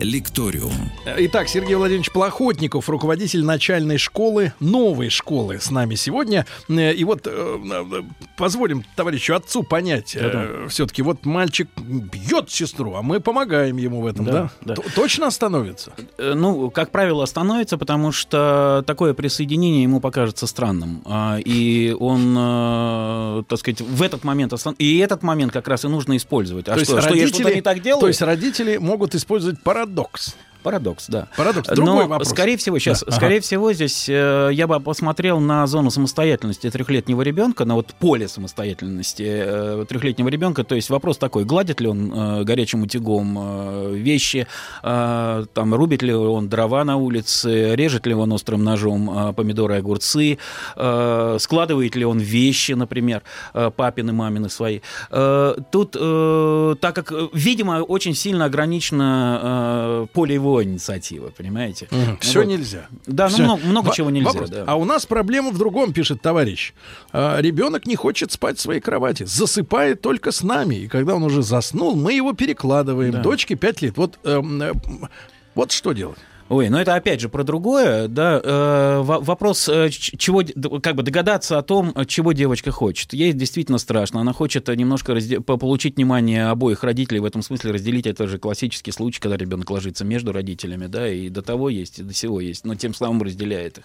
«Лекториум». 0.00 0.72
Итак, 1.06 1.48
Сергей 1.48 1.76
Владимирович 1.76 2.10
Плохотников, 2.10 2.88
руководитель 2.88 3.44
начальной 3.44 3.96
школы, 3.98 4.52
новой 4.58 5.08
школы 5.08 5.60
с 5.60 5.70
нами 5.70 5.94
сегодня. 5.94 6.46
Э, 6.68 6.92
И 6.92 7.04
вот 7.04 7.26
э, 7.26 7.30
э, 7.30 8.02
позволим 8.36 8.84
товарищу 8.96 9.34
отцу 9.34 9.62
понять, 9.62 10.16
все-таки 10.68 11.02
вот 11.02 11.24
мальчик 11.24 11.68
бьет 11.78 12.50
сестру, 12.50 12.94
а 12.94 13.02
мы 13.02 13.20
помогаем 13.20 13.76
ему 13.76 14.00
в 14.00 14.06
этом, 14.06 14.24
да? 14.26 14.50
Да, 14.62 14.74
да. 14.74 14.82
Точно 14.96 15.28
остановится? 15.28 15.92
Ну, 16.18 16.70
как 16.70 16.90
правило, 16.90 17.22
остановится, 17.22 17.78
потому 17.78 18.10
что 18.12 18.82
такое 18.86 19.14
присоединение 19.14 19.84
ему 19.84 20.00
покажется 20.00 20.46
странным. 20.46 21.02
А, 21.04 21.38
И 21.38 21.92
он, 21.98 23.44
так 23.48 23.58
сказать, 23.58 23.80
в 23.80 24.02
этот 24.02 24.24
момент... 24.24 24.52
остан- 24.52 24.74
И 24.78 24.98
этот 24.98 25.22
момент 25.22 25.52
как 25.52 25.68
раз 25.68 25.84
и 25.84 25.88
нужно 25.88 26.16
использовать. 26.16 26.68
А 26.68 26.74
То 26.74 26.84
что, 26.84 26.94
есть 26.96 27.06
что 27.06 27.14
я 27.14 27.28
что-то 27.28 27.54
не 27.54 27.62
так 27.62 27.80
делаю? 27.80 28.00
То 28.00 28.08
есть 28.08 28.22
родители 28.22 28.76
могут 28.76 29.14
использовать 29.14 29.62
парадокс. 29.84 30.36
Парадокс, 30.64 31.06
да. 31.08 31.28
Парадокс. 31.36 31.68
Другой 31.68 32.04
Но, 32.04 32.08
вопрос. 32.08 32.30
скорее 32.30 32.56
всего, 32.56 32.78
сейчас, 32.78 33.00
Да, 33.00 33.06
ага. 33.08 33.16
скорее 33.16 33.40
всего, 33.40 33.72
здесь 33.74 34.08
э, 34.08 34.48
я 34.52 34.66
бы 34.66 34.80
посмотрел 34.80 35.38
на 35.38 35.66
зону 35.66 35.90
самостоятельности 35.90 36.70
трехлетнего 36.70 37.20
ребенка, 37.22 37.66
на 37.66 37.74
вот 37.74 37.88
поле 38.00 38.26
самостоятельности 38.28 39.24
э, 39.26 39.84
трехлетнего 39.88 40.28
ребенка. 40.28 40.64
То 40.64 40.74
есть 40.74 40.88
вопрос 40.90 41.18
такой: 41.18 41.44
гладит 41.44 41.80
ли 41.82 41.86
он 41.88 42.10
э, 42.12 42.44
горячим 42.44 42.82
утюгом 42.82 43.36
э, 43.38 43.94
вещи, 43.94 44.46
э, 44.82 45.44
там 45.52 45.74
рубит 45.74 46.02
ли 46.02 46.14
он 46.14 46.48
дрова 46.48 46.82
на 46.84 46.96
улице, 46.96 47.74
режет 47.76 48.06
ли 48.06 48.14
он 48.14 48.32
острым 48.32 48.64
ножом 48.64 49.10
э, 49.28 49.32
помидоры 49.34 49.74
и 49.74 49.78
огурцы, 49.78 50.38
э, 50.76 51.36
складывает 51.40 51.94
ли 51.94 52.04
он 52.06 52.18
вещи, 52.18 52.72
например, 52.72 53.22
э, 53.52 53.70
папины, 53.76 54.12
мамины 54.14 54.48
свои. 54.48 54.80
Э, 55.10 55.56
тут, 55.70 55.94
э, 56.00 56.74
так 56.80 56.94
как, 56.94 57.12
э, 57.12 57.28
видимо, 57.34 57.82
очень 57.82 58.14
сильно 58.14 58.46
ограничено 58.46 59.40
э, 59.42 60.06
поле 60.14 60.34
его 60.34 60.53
его 60.54 60.70
инициатива, 60.70 61.28
понимаете? 61.28 61.88
Ну 61.90 62.16
Все 62.20 62.40
вот. 62.40 62.48
нельзя. 62.48 62.86
Да, 63.06 63.24
ну 63.28 63.34
Всё. 63.34 63.42
много, 63.44 63.66
много 63.66 63.92
чего 63.92 64.10
нельзя. 64.10 64.30
вопрос. 64.30 64.50
да. 64.50 64.64
А 64.66 64.76
у 64.76 64.84
нас 64.84 65.06
проблема 65.06 65.50
в 65.50 65.58
другом, 65.58 65.92
пишет 65.92 66.22
товарищ. 66.22 66.72
А, 67.12 67.40
ребенок 67.40 67.86
не 67.86 67.96
хочет 67.96 68.32
спать 68.32 68.58
в 68.58 68.60
своей 68.60 68.80
кровати, 68.80 69.24
засыпает 69.24 70.00
только 70.00 70.32
с 70.32 70.42
нами. 70.42 70.76
И 70.76 70.88
когда 70.88 71.14
он 71.14 71.22
уже 71.22 71.42
заснул, 71.42 71.96
мы 71.96 72.12
его 72.12 72.32
перекладываем. 72.32 73.12
Да. 73.12 73.20
Дочке 73.22 73.56
5 73.56 73.82
лет. 73.82 73.96
Вот, 73.96 74.18
эм, 74.24 74.62
э, 74.62 74.72
вот 75.54 75.72
что 75.72 75.92
делать? 75.92 76.18
Ой, 76.50 76.68
ну 76.68 76.76
это 76.76 76.94
опять 76.94 77.22
же 77.22 77.30
про 77.30 77.42
другое, 77.42 78.06
да. 78.06 78.38
э, 78.44 79.00
во- 79.02 79.20
вопрос, 79.20 79.66
э, 79.66 79.88
чего, 79.90 80.42
как 80.82 80.94
бы 80.94 81.02
догадаться 81.02 81.56
о 81.56 81.62
том, 81.62 81.94
чего 82.06 82.32
девочка 82.32 82.70
хочет. 82.70 83.14
Ей 83.14 83.32
действительно 83.32 83.78
страшно. 83.78 84.20
Она 84.20 84.34
хочет 84.34 84.68
немножко 84.68 85.12
разде- 85.14 85.40
по- 85.40 85.56
получить 85.56 85.96
внимание 85.96 86.48
обоих 86.48 86.84
родителей. 86.84 87.20
В 87.20 87.24
этом 87.24 87.40
смысле 87.40 87.70
разделить 87.72 88.06
это 88.06 88.26
же 88.28 88.38
классический 88.38 88.92
случай, 88.92 89.20
когда 89.20 89.38
ребенок 89.38 89.70
ложится 89.70 90.04
между 90.04 90.32
родителями, 90.32 90.86
да, 90.86 91.08
и 91.08 91.30
до 91.30 91.40
того 91.40 91.70
есть, 91.70 92.00
и 92.00 92.02
до 92.02 92.12
сего 92.12 92.40
есть, 92.42 92.66
но 92.66 92.74
тем 92.74 92.92
самым 92.92 93.22
разделяет 93.22 93.78
их. 93.78 93.84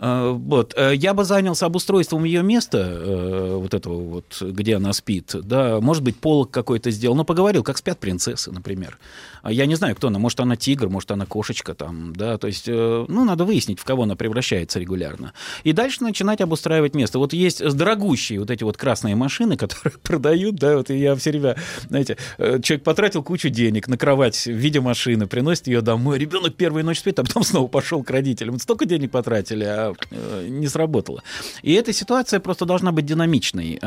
Э, 0.00 0.30
Вот. 0.32 0.74
Э, 0.76 0.92
Я 0.96 1.14
бы 1.14 1.24
занялся 1.24 1.66
обустройством 1.66 2.24
ее 2.24 2.42
места, 2.42 2.78
э, 2.84 3.56
вот 3.60 3.74
этого 3.74 4.02
вот, 4.02 4.42
где 4.42 4.74
она 4.74 4.92
спит, 4.92 5.36
да, 5.44 5.80
может 5.80 6.02
быть, 6.02 6.16
полок 6.16 6.50
какой-то 6.50 6.90
сделал, 6.90 7.14
но 7.14 7.24
поговорил, 7.24 7.62
как 7.62 7.78
спят 7.78 8.00
принцессы, 8.00 8.50
например. 8.50 8.98
А 9.42 9.52
Я 9.52 9.66
не 9.66 9.76
знаю, 9.76 9.94
кто 9.94 10.08
она, 10.08 10.18
может, 10.18 10.40
она 10.40 10.56
тигр, 10.56 10.88
может, 10.88 11.10
она 11.12 11.26
кошечка 11.26 11.74
там, 11.74 11.91
да, 12.14 12.38
то 12.38 12.46
есть, 12.46 12.68
э, 12.68 13.04
ну, 13.08 13.24
надо 13.24 13.44
выяснить, 13.44 13.78
в 13.78 13.84
кого 13.84 14.04
она 14.04 14.16
превращается 14.16 14.78
регулярно. 14.78 15.32
И 15.64 15.72
дальше 15.72 16.02
начинать 16.02 16.40
обустраивать 16.40 16.94
место. 16.94 17.18
Вот 17.18 17.32
есть 17.32 17.62
дорогущие 17.74 18.40
вот 18.40 18.50
эти 18.50 18.64
вот 18.64 18.76
красные 18.76 19.14
машины, 19.16 19.56
которые 19.62 19.98
продают, 20.02 20.56
да, 20.56 20.76
вот 20.76 20.90
и 20.90 20.98
я 20.98 21.14
все 21.16 21.30
время, 21.30 21.56
знаете, 21.88 22.16
э, 22.38 22.60
человек 22.62 22.84
потратил 22.84 23.22
кучу 23.22 23.48
денег 23.48 23.88
на 23.88 23.96
кровать 23.96 24.46
в 24.46 24.52
виде 24.52 24.80
машины, 24.80 25.26
приносит 25.26 25.66
ее 25.66 25.80
домой, 25.80 26.18
ребенок 26.18 26.54
первую 26.54 26.84
ночь 26.84 26.98
спит, 26.98 27.18
а 27.18 27.24
потом 27.24 27.42
снова 27.44 27.68
пошел 27.68 28.02
к 28.02 28.10
родителям. 28.10 28.58
Столько 28.58 28.84
денег 28.86 29.10
потратили, 29.10 29.64
а 29.64 29.92
э, 30.10 30.46
не 30.48 30.68
сработало. 30.68 31.22
И 31.62 31.72
эта 31.72 31.92
ситуация 31.92 32.40
просто 32.40 32.64
должна 32.64 32.92
быть 32.92 33.06
динамичной. 33.06 33.80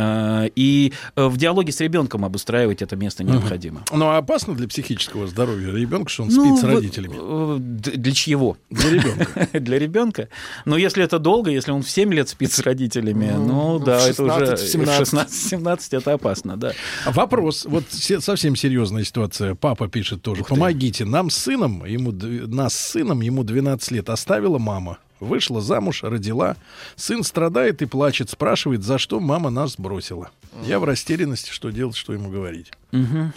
И 0.56 0.94
в 1.16 1.38
диалоге 1.38 1.72
с 1.72 1.80
ребенком 1.80 2.26
обустраивать 2.26 2.82
это 2.82 2.96
место 2.96 3.24
необходимо. 3.24 3.84
Ну, 3.92 4.08
а 4.08 4.18
опасно 4.18 4.56
для 4.56 4.68
психического 4.68 5.28
здоровья 5.28 5.72
ребенка, 5.72 6.10
что 6.10 6.24
он 6.24 6.30
Ну, 6.30 6.58
спит 6.58 6.60
с 6.60 6.64
родителями? 6.64 7.16
Для 7.98 8.14
чьего? 8.14 8.58
Для 8.70 8.90
ребенка. 8.92 9.50
Для 9.60 9.80
ребенка. 9.80 10.30
Но 10.66 10.78
если 10.78 11.04
это 11.04 11.20
долго, 11.20 11.52
если 11.52 11.72
он 11.72 11.82
в 11.84 11.90
7 11.90 12.14
лет 12.14 12.30
спит 12.30 12.52
с 12.52 12.60
родителями, 12.60 13.32
ну, 13.36 13.78
в 13.78 13.84
да, 13.84 14.00
это 14.08 14.24
уже 14.24 14.46
16, 14.46 14.60
в 14.60 14.64
в 14.64 14.72
17. 14.72 15.54
16-17 15.54 15.98
это 15.98 16.14
опасно, 16.14 16.58
да. 16.58 16.74
А 17.06 17.12
Вопрос. 17.12 17.66
Вот 17.66 17.84
се- 17.90 18.22
совсем 18.22 18.56
серьезная 18.56 19.04
ситуация. 19.04 19.56
Папа 19.56 19.88
пишет 19.88 20.22
тоже. 20.22 20.44
Помогите. 20.44 21.06
Нам 21.06 21.30
с 21.30 21.38
сыном, 21.38 21.86
ему, 21.86 22.12
нас 22.12 22.74
с 22.74 22.92
сыном, 22.92 23.22
ему 23.22 23.44
12 23.44 23.92
лет, 23.92 24.10
оставила 24.10 24.58
мама. 24.58 24.98
Вышла 25.22 25.62
замуж, 25.62 26.04
родила. 26.04 26.58
Сын 26.98 27.24
страдает 27.24 27.82
и 27.82 27.86
плачет, 27.86 28.30
спрашивает, 28.30 28.84
за 28.84 28.98
что 28.98 29.20
мама 29.20 29.50
нас 29.50 29.76
бросила. 29.78 30.30
Я 30.66 30.80
в 30.80 30.84
растерянности, 30.84 31.52
что 31.52 31.70
делать, 31.70 31.96
что 31.96 32.14
ему 32.14 32.30
говорить. 32.30 32.72
Мгм. 32.92 33.34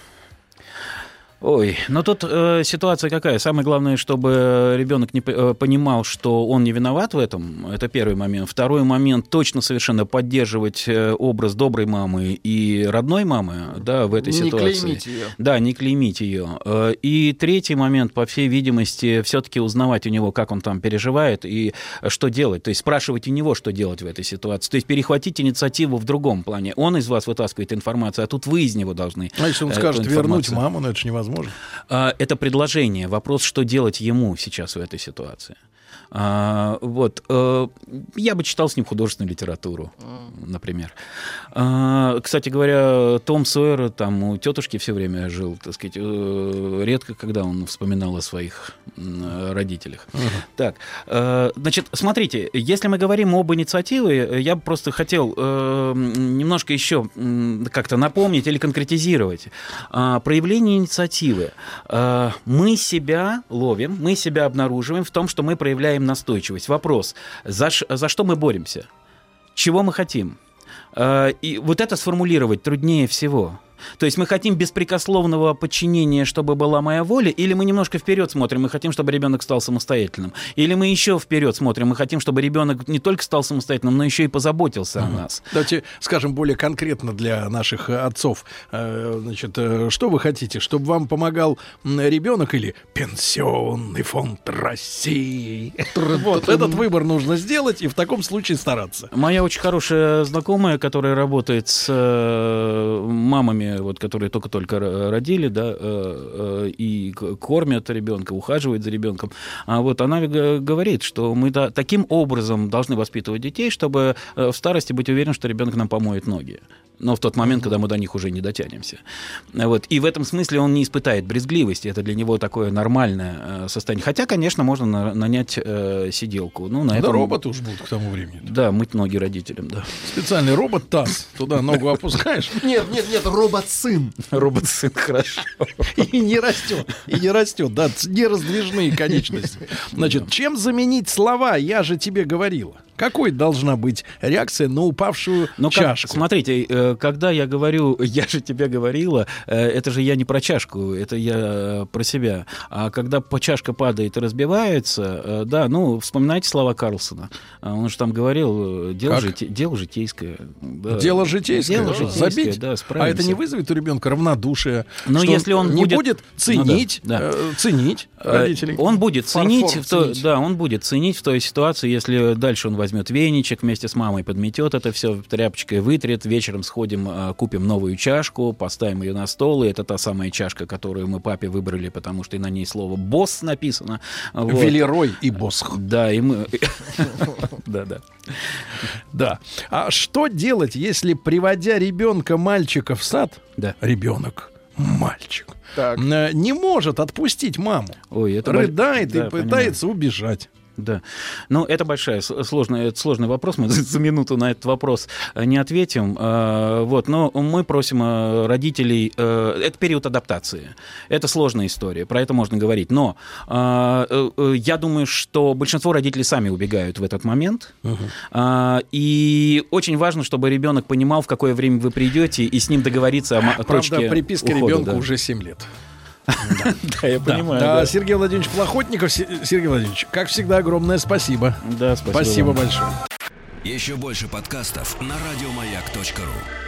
Ой, 1.41 1.77
но 1.89 2.03
тут 2.03 2.25
э, 2.25 2.63
ситуация 2.65 3.11
какая? 3.11 3.39
Самое 3.39 3.65
главное, 3.65 3.97
чтобы 3.97 4.75
ребенок 4.77 5.15
не 5.15 5.23
э, 5.25 5.55
понимал, 5.55 6.03
что 6.03 6.49
он 6.49 6.65
не 6.65 6.73
виноват 6.73 7.15
в 7.15 7.19
этом. 7.19 7.67
Это 7.71 7.87
первый 7.87 8.17
момент. 8.17 8.51
Второй 8.51 8.83
момент 8.83 9.31
точно 9.31 9.61
совершенно 9.61 10.05
поддерживать 10.05 10.85
э, 10.89 11.13
образ 11.13 11.55
доброй 11.55 11.87
мамы 11.87 12.33
и 12.43 12.85
родной 12.91 13.23
мамы, 13.23 13.75
да, 13.79 14.09
в 14.09 14.15
этой 14.15 14.33
Не 14.33 14.39
ситуации. 14.47 14.81
клеймить 14.81 15.07
ее. 15.07 15.25
Да, 15.39 15.59
не 15.61 15.75
клеймить 15.75 16.21
ее. 16.21 16.59
Э, 16.65 16.95
И 17.03 17.33
третий 17.39 17.77
момент, 17.77 18.13
по 18.15 18.27
всей 18.27 18.49
видимости, 18.49 19.23
все-таки 19.23 19.61
узнавать 19.61 20.09
у 20.09 20.11
него, 20.11 20.33
как 20.33 20.51
он 20.51 20.61
там 20.61 20.81
переживает 20.81 21.45
и 21.45 21.73
что 22.09 22.31
делать. 22.31 22.65
То 22.65 22.71
есть 22.71 22.81
спрашивать 22.81 23.29
у 23.29 23.31
него, 23.31 23.55
что 23.55 23.71
делать 23.71 24.03
в 24.03 24.07
этой 24.07 24.25
ситуации. 24.25 24.71
То 24.73 24.75
есть 24.75 24.89
перехватить 24.89 25.41
инициативу 25.41 25.99
в 25.99 26.05
другом 26.05 26.43
плане. 26.43 26.73
Он 26.75 26.97
из 26.97 27.07
вас 27.07 27.29
вытаскивает 27.29 27.73
информацию, 27.73 28.25
а 28.25 28.27
тут 28.27 28.47
вы 28.49 28.63
из 28.63 28.75
него 28.75 28.93
должны. 28.93 29.31
А 29.39 29.47
если 29.47 29.63
он 29.63 29.71
эту 29.71 29.79
скажет 29.79 30.05
вернуть 30.05 30.51
маму, 30.51 30.81
ну 30.81 30.89
это 30.89 30.99
же 30.99 31.07
невозможно. 31.07 31.28
А, 31.89 32.15
Это 32.19 32.37
предложение. 32.37 33.09
Вопрос, 33.09 33.43
что 33.43 33.65
делать 33.65 34.01
ему 34.01 34.37
сейчас 34.37 34.77
в 34.77 34.81
этой 34.81 34.99
ситуации. 34.99 35.57
А, 36.11 36.79
вот. 36.81 37.23
э, 37.29 37.69
Я 38.17 38.35
бы 38.35 38.43
читал 38.43 38.69
с 38.69 38.77
ним 38.77 38.85
художественную 38.85 39.31
литературу, 39.31 39.93
например. 40.47 40.93
А, 41.53 42.21
Кстати 42.21 42.49
говоря, 42.49 43.19
Том 43.21 43.45
Сойер 43.45 43.91
там 43.91 44.23
у 44.23 44.37
тетушки 44.39 44.79
все 44.79 44.93
время 44.93 45.29
жил, 45.29 45.59
так 45.63 45.75
сказать, 45.75 45.97
э, 45.97 46.83
редко, 46.85 47.15
когда 47.15 47.45
он 47.45 47.67
вспоминал 47.67 48.17
о 48.17 48.23
своих 48.23 48.73
родителях. 48.97 50.07
Так, 50.57 50.77
э, 51.07 51.51
значит, 51.57 51.87
смотрите, 51.93 52.49
если 52.53 52.89
мы 52.89 52.99
говорим 52.99 53.35
об 53.35 53.53
инициативе, 53.53 54.41
я 54.41 54.57
бы 54.57 54.63
просто 54.63 54.91
хотел 54.91 55.35
э, 55.37 55.93
немножко 55.97 56.73
еще 56.73 57.09
как-то 57.71 57.97
напомнить 57.97 58.47
или 58.47 58.59
конкретизировать. 58.59 59.49
А, 59.91 60.21
Проявление 60.21 60.79
инициативы. 60.79 61.53
А, 61.87 62.33
Мы 62.45 62.77
себя 62.77 63.43
ловим, 63.51 63.97
мы 64.01 64.15
себя 64.17 64.45
обнаруживаем 64.47 65.05
в 65.05 65.11
том, 65.11 65.29
что 65.29 65.43
мы 65.43 65.57
проявляем 65.57 65.98
настойчивость. 66.07 66.69
Вопрос, 66.69 67.15
за, 67.45 67.71
за 67.89 68.09
что 68.09 68.25
мы 68.25 68.37
боремся? 68.37 68.87
Чего 69.55 69.83
мы 69.83 69.93
хотим? 69.93 70.39
А, 70.93 71.29
И 71.43 71.59
вот 71.59 71.81
это 71.81 71.97
сформулировать 71.97 72.63
труднее 72.63 73.07
всего. 73.07 73.59
То 73.99 74.07
есть 74.07 74.19
мы 74.19 74.27
хотим 74.27 74.55
беспрекословного 74.57 75.55
подчинения, 75.55 76.25
чтобы 76.25 76.55
была 76.55 76.81
моя 76.83 77.05
воля, 77.05 77.31
или 77.31 77.55
мы 77.55 77.65
немножко 77.65 77.99
вперед 77.99 78.31
смотрим, 78.31 78.63
мы 78.63 78.69
хотим, 78.69 78.93
чтобы 78.93 79.13
ребенок 79.13 79.43
стал 79.43 79.61
самостоятельным, 79.61 80.33
или 80.57 80.75
мы 80.75 80.89
еще 80.89 81.19
вперед 81.19 81.55
смотрим, 81.57 81.89
мы 81.89 81.97
хотим, 81.97 82.21
чтобы 82.21 82.43
ребенок 82.43 82.89
не 82.89 82.99
только 82.99 83.23
стал 83.23 83.43
самостоятельным, 83.43 83.97
но 83.97 84.05
еще 84.05 84.25
и 84.25 84.29
позаботился 84.29 85.03
о 85.03 85.09
нас. 85.09 85.43
Давайте 85.53 85.85
скажем 86.01 86.35
более 86.35 86.57
конкретно 86.57 87.13
для 87.13 87.49
наших 87.49 87.91
э, 87.91 87.99
отцов. 87.99 88.45
Э, 88.73 89.19
Значит, 89.19 89.59
э, 89.59 89.89
что 89.91 90.09
вы 90.09 90.19
хотите? 90.21 90.61
Чтобы 90.61 90.87
вам 90.87 91.09
помогал 91.09 91.59
ребенок 91.85 92.55
или 92.55 92.75
пенсионный 92.95 94.03
фонд 94.03 94.41
России? 94.49 95.75
Вот 96.29 96.49
этот 96.49 96.75
выбор 96.75 97.05
нужно 97.05 97.37
сделать 97.37 97.83
и 97.83 97.89
в 97.89 97.95
таком 97.95 98.23
случае 98.23 98.59
стараться. 98.59 99.09
Моя 99.13 99.43
очень 99.43 99.61
хорошая 99.61 100.25
знакомая, 100.25 100.79
которая 100.79 101.15
работает 101.15 101.69
с 101.69 101.87
э, 101.89 103.01
вот, 103.77 103.99
которые 103.99 104.31
только-только 104.31 104.79
родили, 105.11 105.49
да, 105.49 105.71
э, 105.71 105.75
э, 105.79 106.71
и 106.71 107.13
кормят 107.13 107.91
ребенка, 107.91 108.33
ухаживают 108.33 108.83
за 108.83 108.91
ребенком, 108.91 109.31
а 109.67 109.81
вот 109.81 110.01
она 110.01 110.27
говорит, 110.27 111.03
что 111.03 111.35
мы 111.35 111.51
таким 111.51 112.07
образом 112.09 112.71
должны 112.71 112.97
воспитывать 112.97 113.43
детей, 113.43 113.71
чтобы 113.71 114.17
э, 114.37 114.51
в 114.51 114.57
старости 114.57 114.93
быть 114.93 115.09
уверен, 115.09 115.33
что 115.33 115.49
ребенок 115.49 115.77
нам 115.77 115.89
помоет 115.89 116.27
ноги. 116.27 116.61
Но 117.01 117.15
в 117.15 117.21
тот 117.21 117.37
момент, 117.37 117.63
когда 117.63 117.79
мы 117.79 117.87
до 117.87 117.97
них 117.97 118.15
уже 118.15 118.31
не 118.31 118.41
дотянемся. 118.41 118.99
Вот. 119.55 119.85
И 119.89 120.01
в 120.01 120.05
этом 120.05 120.25
смысле 120.25 120.61
он 120.61 120.75
не 120.75 120.83
испытает 120.83 121.25
брезгливости. 121.27 121.87
Это 121.89 122.03
для 122.03 122.15
него 122.15 122.39
такое 122.39 122.71
нормальное 122.73 123.37
э, 123.41 123.67
состояние. 123.69 124.05
Хотя, 124.05 124.27
конечно, 124.27 124.65
можно 124.65 124.85
на- 124.87 125.15
нанять 125.15 125.59
э, 125.63 126.11
сиделку. 126.13 126.69
Ну, 126.69 126.83
на 126.83 126.93
Это 126.93 127.01
этом- 127.01 127.13
роботы 127.13 127.49
уж 127.49 127.61
будут 127.61 127.83
к 127.83 127.89
тому 127.89 128.11
времени. 128.11 128.41
Да, 128.43 128.73
мыть 128.73 128.95
ноги 128.95 129.17
родителям, 129.17 129.69
да. 129.69 129.85
Специальный 130.13 130.55
робот 130.55 130.89
ТАСС. 130.91 131.29
Туда 131.37 131.63
ногу 131.63 131.89
опускаешь 131.89 132.51
Нет, 132.65 132.91
нет, 132.91 133.07
нет, 133.11 133.25
робот-сын. 133.25 134.13
Робот-сын, 134.31 134.91
хорошо. 134.95 135.43
и 135.97 136.21
не 136.21 136.41
растет. 136.41 136.87
И 137.07 137.21
не 137.21 137.31
растет. 137.31 137.73
Да, 137.75 137.89
ц- 137.89 138.11
нераздвижные 138.11 138.97
конечности. 138.97 139.59
Значит, 139.93 140.31
чем 140.31 140.57
заменить 140.57 141.09
слова 141.09 141.57
«я 141.57 141.83
же 141.83 141.97
тебе 141.97 142.25
говорила»? 142.25 142.75
Какой 142.99 143.31
должна 143.31 143.77
быть 143.77 144.05
реакция 144.21 144.69
на 144.69 144.83
упавшую 144.83 145.49
Ну, 145.57 145.71
как- 145.71 145.79
чашку? 145.83 146.09
смотрите, 146.15 146.63
э, 146.69 146.97
когда 146.99 147.31
я 147.31 147.47
говорю, 147.47 147.97
я 148.03 148.27
же 148.27 148.41
тебе 148.41 148.67
говорила, 148.69 149.27
э, 149.47 149.57
это 149.57 149.91
же 149.91 150.03
я 150.03 150.17
не 150.17 150.25
про 150.25 150.41
чашку, 150.41 150.93
это 150.93 151.17
я 151.17 151.35
э, 151.37 151.87
про 151.91 152.03
себя. 152.03 152.47
А 152.71 152.91
когда 152.91 153.21
по- 153.21 153.39
чашка 153.41 153.73
падает 153.73 154.17
и 154.17 154.21
разбивается, 154.21 155.45
да, 155.47 155.69
ну, 155.69 156.01
вспоминайте 156.01 156.49
слова 156.49 156.75
Карлсона. 156.75 157.31
А 157.61 157.73
Он 157.75 157.89
же 157.89 157.97
там 157.97 158.13
говорил, 158.13 158.93
дело, 158.95 159.15
Как? 159.15 159.25
жите- 159.25 159.47
дело 159.47 159.77
житейское. 159.77 160.37
да. 160.61 160.99
Дело 160.99 161.25
житейское. 161.25 161.79
Дело 161.79 161.95
житейское, 161.95 162.31
Забить? 162.31 162.59
да, 162.59 162.73
а 162.73 162.77
справимся. 162.77 163.15
это 163.23 163.29
не 163.29 163.35
вызовет 163.35 163.71
у 163.71 163.75
ребенка 163.75 164.11
равнодушие? 164.11 164.85
Но 165.07 165.21
что 165.21 165.31
если 165.31 165.53
он 165.53 165.75
не 165.75 165.83
будет- 165.85 165.95
будет, 165.97 166.19
ценить, 166.37 167.01
Ну 167.05 167.09
да, 167.11 167.19
да. 167.21 167.31
э, 167.33 167.53
ценить 167.57 168.09
родителей. 168.19 168.75
Он 168.79 168.99
будет 168.99 169.27
Фарфор 169.27 169.51
ценить, 169.51 169.77
в 169.77 169.89
то- 169.89 170.05
ценить. 170.05 170.23
да, 170.23 170.39
он 170.41 170.57
будет 170.57 170.83
ценить 170.85 171.17
в 171.17 171.23
той 171.23 171.41
ситуации, 171.41 171.89
если 171.89 172.35
дальше 172.35 172.67
он 172.69 172.75
возьмет 172.75 172.88
веничек 172.93 173.63
вместе 173.63 173.89
с 173.89 173.95
мамой, 173.95 174.25
подметет 174.25 174.75
это 174.75 174.93
все 174.93 175.23
тряпочкой, 175.29 175.81
вытрет, 175.81 176.25
вечером 176.25 176.63
сходим, 176.63 177.09
э, 177.09 177.35
купим 177.35 177.67
новую 177.67 177.97
чашку, 177.97 178.53
поставим 178.53 179.03
ее 179.03 179.13
на 179.15 179.27
стол, 179.27 179.65
и 179.65 179.69
это 179.69 179.85
та 179.85 179.99
самая 179.99 180.31
чашка, 180.31 180.67
которую 180.67 181.07
мы 181.09 181.21
папе 181.21 181.49
выбрали, 181.49 181.89
потому 181.89 182.25
что 182.25 182.37
и 182.37 182.39
на 182.39 182.51
ней 182.51 182.67
слово 182.67 182.97
«босс» 182.97 183.43
написано. 183.43 184.01
Вот. 184.33 184.53
Велерой 184.53 185.13
и 185.21 185.31
Босх. 185.31 185.77
Да, 185.79 186.13
и 186.13 186.21
мы... 186.21 186.47
Да, 187.67 187.85
да. 187.85 187.99
Да. 189.13 189.39
А 189.71 189.91
что 189.91 190.29
делать, 190.29 190.75
если, 190.75 191.15
приводя 191.15 191.79
ребенка 191.79 192.37
мальчика 192.37 192.95
в 192.95 193.03
сад, 193.05 193.35
Да. 193.57 193.75
ребенок 193.81 194.51
мальчик, 194.77 195.49
Так. 195.77 195.99
э, 195.99 196.31
не 196.33 196.53
может 196.53 197.01
отпустить 197.01 197.59
маму. 197.59 197.89
Ой, 198.11 198.35
это 198.35 198.53
боль- 198.53 198.67
Рыдает 198.67 199.09
Да, 199.11 199.27
и 199.27 199.31
понимаю. 199.31 199.45
пытается 199.51 199.87
убежать. 199.87 200.49
Да. 200.79 201.03
Ну, 201.49 201.65
это 201.65 201.85
большая, 201.85 202.21
с- 202.21 202.45
сложный, 202.45 202.87
это 202.87 202.99
сложный 202.99 203.29
вопрос. 203.29 203.59
Мы 203.59 203.69
за, 203.69 203.99
минуту 203.99 204.37
на 204.37 204.53
этот 204.53 204.65
вопрос 204.65 205.09
э, 205.35 205.45
не 205.45 205.59
ответим. 205.59 206.17
Э, 206.19 206.83
Вот, 206.85 207.09
но 207.09 207.31
мы 207.35 207.65
просим 207.65 208.03
э, 208.03 208.47
родителей... 208.47 209.13
Это 209.17 209.73
период 209.79 210.07
адаптации. 210.07 210.75
Это 211.09 211.29
сложная 211.29 211.67
история, 211.67 212.07
про 212.07 212.23
это 212.23 212.33
можно 212.33 212.57
говорить. 212.57 212.91
Но 212.91 213.17
я 213.49 214.77
думаю, 214.81 215.07
что 215.07 215.55
большинство 215.55 215.93
родителей 215.93 216.25
сами 216.25 216.49
убегают 216.49 216.99
в 216.99 217.03
этот 217.03 217.25
момент. 217.25 217.75
Э, 218.33 218.81
И 218.93 219.65
очень 219.71 219.97
важно, 219.97 220.23
чтобы 220.23 220.49
ребенок 220.51 220.87
понимал, 220.87 221.23
в 221.23 221.27
какое 221.27 221.55
время 221.55 221.81
вы 221.81 221.91
придете, 221.91 222.45
и 222.45 222.59
с 222.61 222.71
ним 222.71 222.83
договориться 222.83 223.39
о 223.39 223.65
точке 223.65 223.97
Правда, 223.97 224.09
приписка 224.11 224.47
ухода, 224.53 224.67
ребенку 224.67 224.91
да. 224.93 224.97
уже 224.97 225.17
7 225.17 225.43
лет. 225.43 225.59
Да, 227.01 227.09
я 227.09 227.21
понимаю. 227.21 227.61
Да. 227.61 227.87
Сергей 227.87 228.15
Владимирович 228.15 228.49
Плохотников, 228.51 229.11
Се- 229.13 229.27
Сергей 229.45 229.69
Владимирович, 229.69 230.07
как 230.11 230.29
всегда, 230.29 230.59
огромное 230.59 230.99
спасибо. 230.99 231.57
Да, 231.79 231.97
спасибо 231.97 232.13
Спасибо 232.25 232.53
большое. 232.53 232.89
Еще 233.65 233.97
больше 233.97 234.29
подкастов 234.29 235.01
на 235.01 235.15
радиомаяк.ру. 235.31 236.68